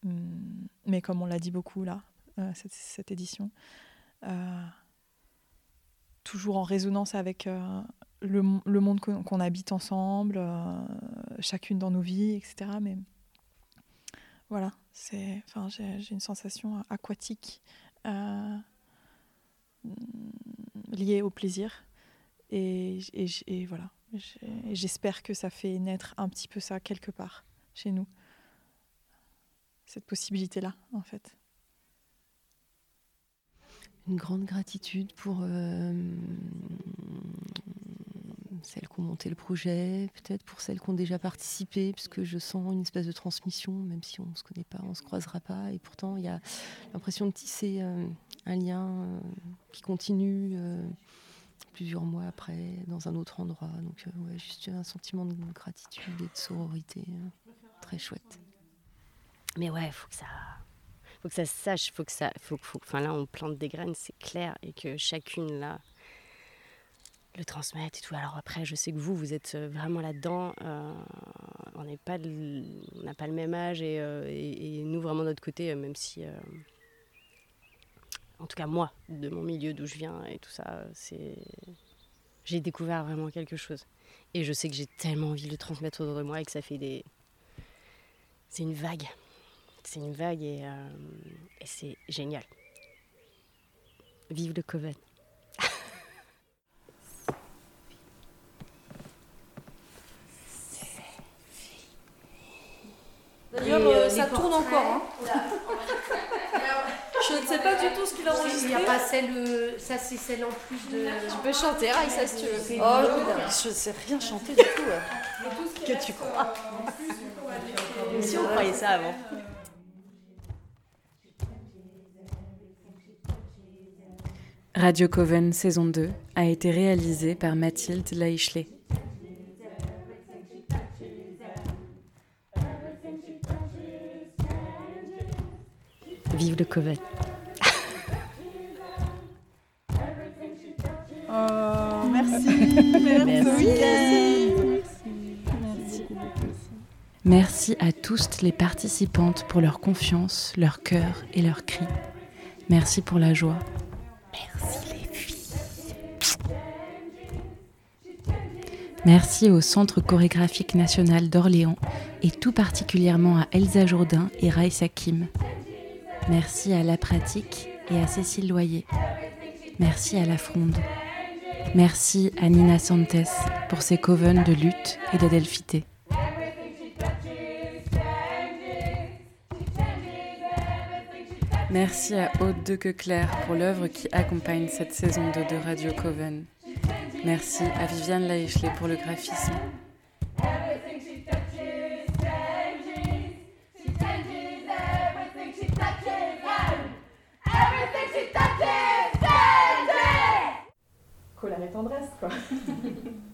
Hum, 0.05 0.69
mais 0.87 1.01
comme 1.01 1.23
on 1.23 1.27
l'a 1.27 1.39
dit 1.39 1.51
beaucoup 1.51 1.85
là, 1.85 2.03
euh, 2.39 2.51
cette, 2.55 3.11
édition, 3.11 3.51
euh, 4.25 4.65
toujours 6.25 6.57
en 6.57 6.63
résonance 6.63 7.15
avec 7.15 7.47
euh, 7.47 7.83
le, 8.21 8.43
monde 8.43 9.01
qu'on 9.01 9.41
habite 9.41 9.73
ensemble, 9.73 10.41
chacune 11.41 11.79
dans 11.79 11.91
nos 11.91 12.01
vies, 12.01 12.33
etc. 12.33 12.71
Mais 12.81 12.97
voilà, 14.49 14.73
j'ai 14.95 15.43
une 16.11 16.21
sensation 16.21 16.83
aquatique 16.89 17.61
liée 20.91 21.23
au 21.23 21.31
plaisir. 21.31 21.85
Et 22.51 23.01
voilà, 23.69 23.91
j'espère 24.73 25.23
que 25.23 25.35
ça 25.35 25.51
fait 25.51 25.79
naître 25.79 26.15
un 26.17 26.29
petit 26.29 26.49
peu 26.49 26.61
ça 26.61 26.81
quelque 26.81 27.11
part 27.11 27.45
chez 27.75 27.91
nous. 27.91 28.07
Cette 29.87 30.05
possibilité-là, 30.05 30.75
en 30.93 31.03
fait. 31.03 31.37
Une 34.09 34.17
grande 34.17 34.45
gratitude 34.45 35.13
pour 35.13 35.39
euh, 35.43 35.93
celles 38.63 38.89
qui 38.89 39.01
ont 39.01 39.03
monté 39.03 39.29
le 39.29 39.35
projet, 39.35 40.11
peut-être 40.15 40.45
pour 40.45 40.61
celles 40.61 40.81
qui 40.81 40.91
ont 40.91 40.95
déjà 40.95 41.19
participé, 41.19 41.93
puisque 41.93 42.23
je 42.23 42.39
sens 42.39 42.73
une 42.73 42.83
espèce 42.83 43.07
de 43.07 43.13
transmission, 43.13 43.73
même 43.73 44.03
si 44.03 44.21
on 44.21 44.27
ne 44.27 44.35
se 44.35 44.43
connaît 44.43 44.65
pas, 44.65 44.81
on 44.83 44.91
ne 44.91 44.95
se 44.95 45.03
croisera 45.03 45.41
pas. 45.41 45.73
Et 45.73 45.79
pourtant, 45.79 46.17
il 46.17 46.25
y 46.25 46.29
a 46.29 46.41
l'impression 46.93 47.27
de 47.27 47.33
tisser 47.33 47.79
euh, 47.81 48.07
un 48.47 48.57
lien 48.57 48.89
euh, 48.89 49.21
qui 49.73 49.83
continue 49.83 50.59
plusieurs 51.73 52.03
mois 52.03 52.25
après, 52.25 52.77
dans 52.87 53.09
un 53.09 53.15
autre 53.15 53.41
endroit. 53.41 53.69
Donc, 53.83 54.05
ouais, 54.07 54.39
juste 54.39 54.69
un 54.69 54.85
sentiment 54.85 55.25
de 55.25 55.35
gratitude 55.53 56.21
et 56.21 56.25
de 56.25 56.37
sororité 56.37 57.05
très 57.81 57.99
chouette. 57.99 58.41
Mais 59.59 59.71
ouais, 59.71 59.91
faut 59.91 60.09
que 60.09 60.15
ça 60.15 60.27
faut 61.23 61.29
que 61.29 61.35
ça 61.35 61.47
se 61.47 61.55
sache, 61.55 61.93
faut 61.93 62.05
que 62.05 62.11
ça, 62.11 62.33
faut, 62.41 62.57
faut, 62.61 62.81
enfin 62.83 63.01
là 63.01 63.15
on 63.15 63.27
plante 63.27 63.57
des 63.57 63.69
graines, 63.69 63.95
c'est 63.95 64.19
clair, 64.19 64.59
et 64.63 64.73
que 64.73 64.97
chacune 64.97 65.61
là 65.61 65.79
le 67.37 67.45
transmette 67.45 67.99
et 67.99 68.01
tout. 68.01 68.15
Alors 68.15 68.37
après, 68.37 68.65
je 68.65 68.75
sais 68.75 68.93
que 68.93 68.99
vous, 68.99 69.15
vous 69.15 69.33
êtes 69.33 69.55
euh, 69.55 69.69
vraiment 69.69 70.01
là-dedans. 70.01 70.53
Euh, 70.63 70.93
on 71.77 71.85
n'a 71.85 71.97
pas 71.97 72.19
le 72.19 73.33
même 73.33 73.55
âge 73.55 73.79
euh, 73.83 74.27
et, 74.29 74.83
nous 74.83 75.01
vraiment 75.01 75.23
de 75.23 75.29
notre 75.29 75.43
côté, 75.43 75.75
même 75.75 75.97
si, 75.97 76.25
en 78.43 78.47
tout 78.47 78.57
cas 78.57 78.67
moi, 78.67 78.93
de 79.09 79.29
mon 79.29 79.43
milieu 79.43 79.73
d'où 79.73 79.87
je 79.87 79.95
viens 79.95 80.25
et 80.25 80.39
tout 80.39 80.51
ça, 80.51 80.85
c'est, 80.93 81.37
j'ai 82.45 82.61
découvert 82.61 83.05
vraiment 83.05 83.31
quelque 83.31 83.57
chose. 83.57 83.87
Et 84.35 84.45
je 84.45 84.53
sais 84.53 84.69
que 84.69 84.75
j'ai 84.75 84.87
tellement 84.87 85.29
envie 85.29 85.47
de 85.47 85.51
le 85.51 85.59
transmettre 85.59 86.03
autour 86.03 86.17
de 86.17 86.23
moi 86.23 86.41
et 86.41 86.45
que 86.45 86.51
ça 86.53 86.63
fait 86.63 86.79
des, 86.79 87.05
c'est 88.49 88.63
une 88.63 88.75
vague 88.75 89.09
c'est 89.85 90.01
une 90.01 90.15
vague 90.15 90.43
et, 90.43 90.63
euh, 90.65 90.89
c'est 91.65 91.97
génial. 92.09 92.43
Vive 94.31 94.55
le 94.57 94.63
Coven. 94.63 94.95
D'ailleurs, 103.53 103.83
euh, 103.83 104.09
ça 104.09 104.25
tourne 104.27 104.55
encore. 104.55 104.83
Hein. 104.83 105.03
Je 107.29 107.35
ne 107.35 107.47
sais 107.47 107.59
pas 107.59 107.75
du 107.75 107.95
tout 107.95 108.07
ce 108.07 108.15
qu'il 108.15 108.27
a 108.27 108.33
euh, 109.15 109.73
ça 109.79 109.99
c'est 109.99 110.17
celle 110.17 110.45
en 110.45 110.49
plus 110.69 110.79
de. 110.91 111.05
Tu 111.05 111.37
peux 111.43 111.53
chanter, 111.53 111.91
Raïssa, 111.91 112.27
si 112.27 112.37
tu 112.37 112.47
veux. 112.47 112.81
Oh, 112.83 113.01
je 113.63 113.69
ne 113.69 113.75
sais 113.75 113.95
rien 114.07 114.21
chanter 114.21 114.55
du 114.55 114.63
tout. 114.63 115.87
Que 115.87 116.05
tu 116.05 116.13
crois. 116.13 116.55
Si 118.21 118.39
on 118.39 118.45
croyait 118.45 118.73
ça 118.73 118.91
avant. 118.91 119.15
Radio 124.75 125.07
Coven 125.07 125.53
saison 125.53 125.85
2 125.85 126.11
a 126.35 126.47
été 126.47 126.71
réalisée 126.71 127.35
par 127.35 127.55
Mathilde 127.55 128.09
Laichelet. 128.13 128.67
Vive 136.35 136.57
le 136.59 136.65
Coven. 136.65 136.97
Oh, 141.33 142.09
merci. 142.13 142.47
Merci. 143.25 143.73
Merci 147.25 147.77
à 147.79 147.93
tous 147.93 148.43
les 148.43 148.51
participantes 148.51 149.47
pour 149.49 149.61
leur 149.61 149.79
confiance, 149.79 150.53
leur 150.57 150.83
cœur 150.83 151.23
et 151.35 151.43
leurs 151.43 151.65
cris. 151.65 151.87
Merci 152.69 153.01
pour 153.01 153.21
la 153.21 153.33
joie. 153.33 153.59
Merci 154.33 154.79
les 154.91 155.09
filles. 155.15 155.37
Merci 159.05 159.51
au 159.51 159.61
Centre 159.61 160.01
chorégraphique 160.01 160.75
national 160.75 161.29
d'Orléans 161.29 161.77
et 162.23 162.31
tout 162.31 162.53
particulièrement 162.53 163.39
à 163.39 163.47
Elsa 163.53 163.87
Jourdain 163.87 164.29
et 164.41 164.51
Raïs 164.51 164.83
Kim. 164.95 165.27
Merci 166.29 166.73
à 166.73 166.83
La 166.83 166.97
Pratique 166.97 167.69
et 167.91 168.01
à 168.01 168.09
Cécile 168.09 168.49
Loyer. 168.49 168.85
Merci 169.79 170.17
à 170.17 170.27
La 170.27 170.39
Fronde. 170.39 170.77
Merci 171.75 172.33
à 172.41 172.49
Nina 172.49 172.79
Santes 172.79 173.17
pour 173.69 173.83
ses 173.83 173.99
covens 173.99 174.45
de 174.45 174.53
lutte 174.53 174.99
et 175.13 175.19
d'adelphité. 175.19 175.85
Merci 181.71 182.15
à 182.15 182.31
Aude 182.41 182.63
de 182.65 182.77
Queclair 182.77 183.31
pour 183.47 183.55
l'œuvre 183.55 183.87
qui 183.87 184.07
accompagne 184.13 184.69
cette 184.69 184.93
saison 184.93 185.23
2 185.35 185.57
de 185.57 185.65
Radio 185.65 185.91
Coven. 185.95 186.45
Merci 187.25 187.65
à 187.81 187.87
Viviane 187.87 188.29
Laichelet 188.29 188.71
pour 188.77 188.89
le 188.89 188.97
graphisme. 188.97 189.55
Colère 201.43 201.61
et 201.65 201.71
tendresse, 201.73 202.11
quoi. 202.21 202.29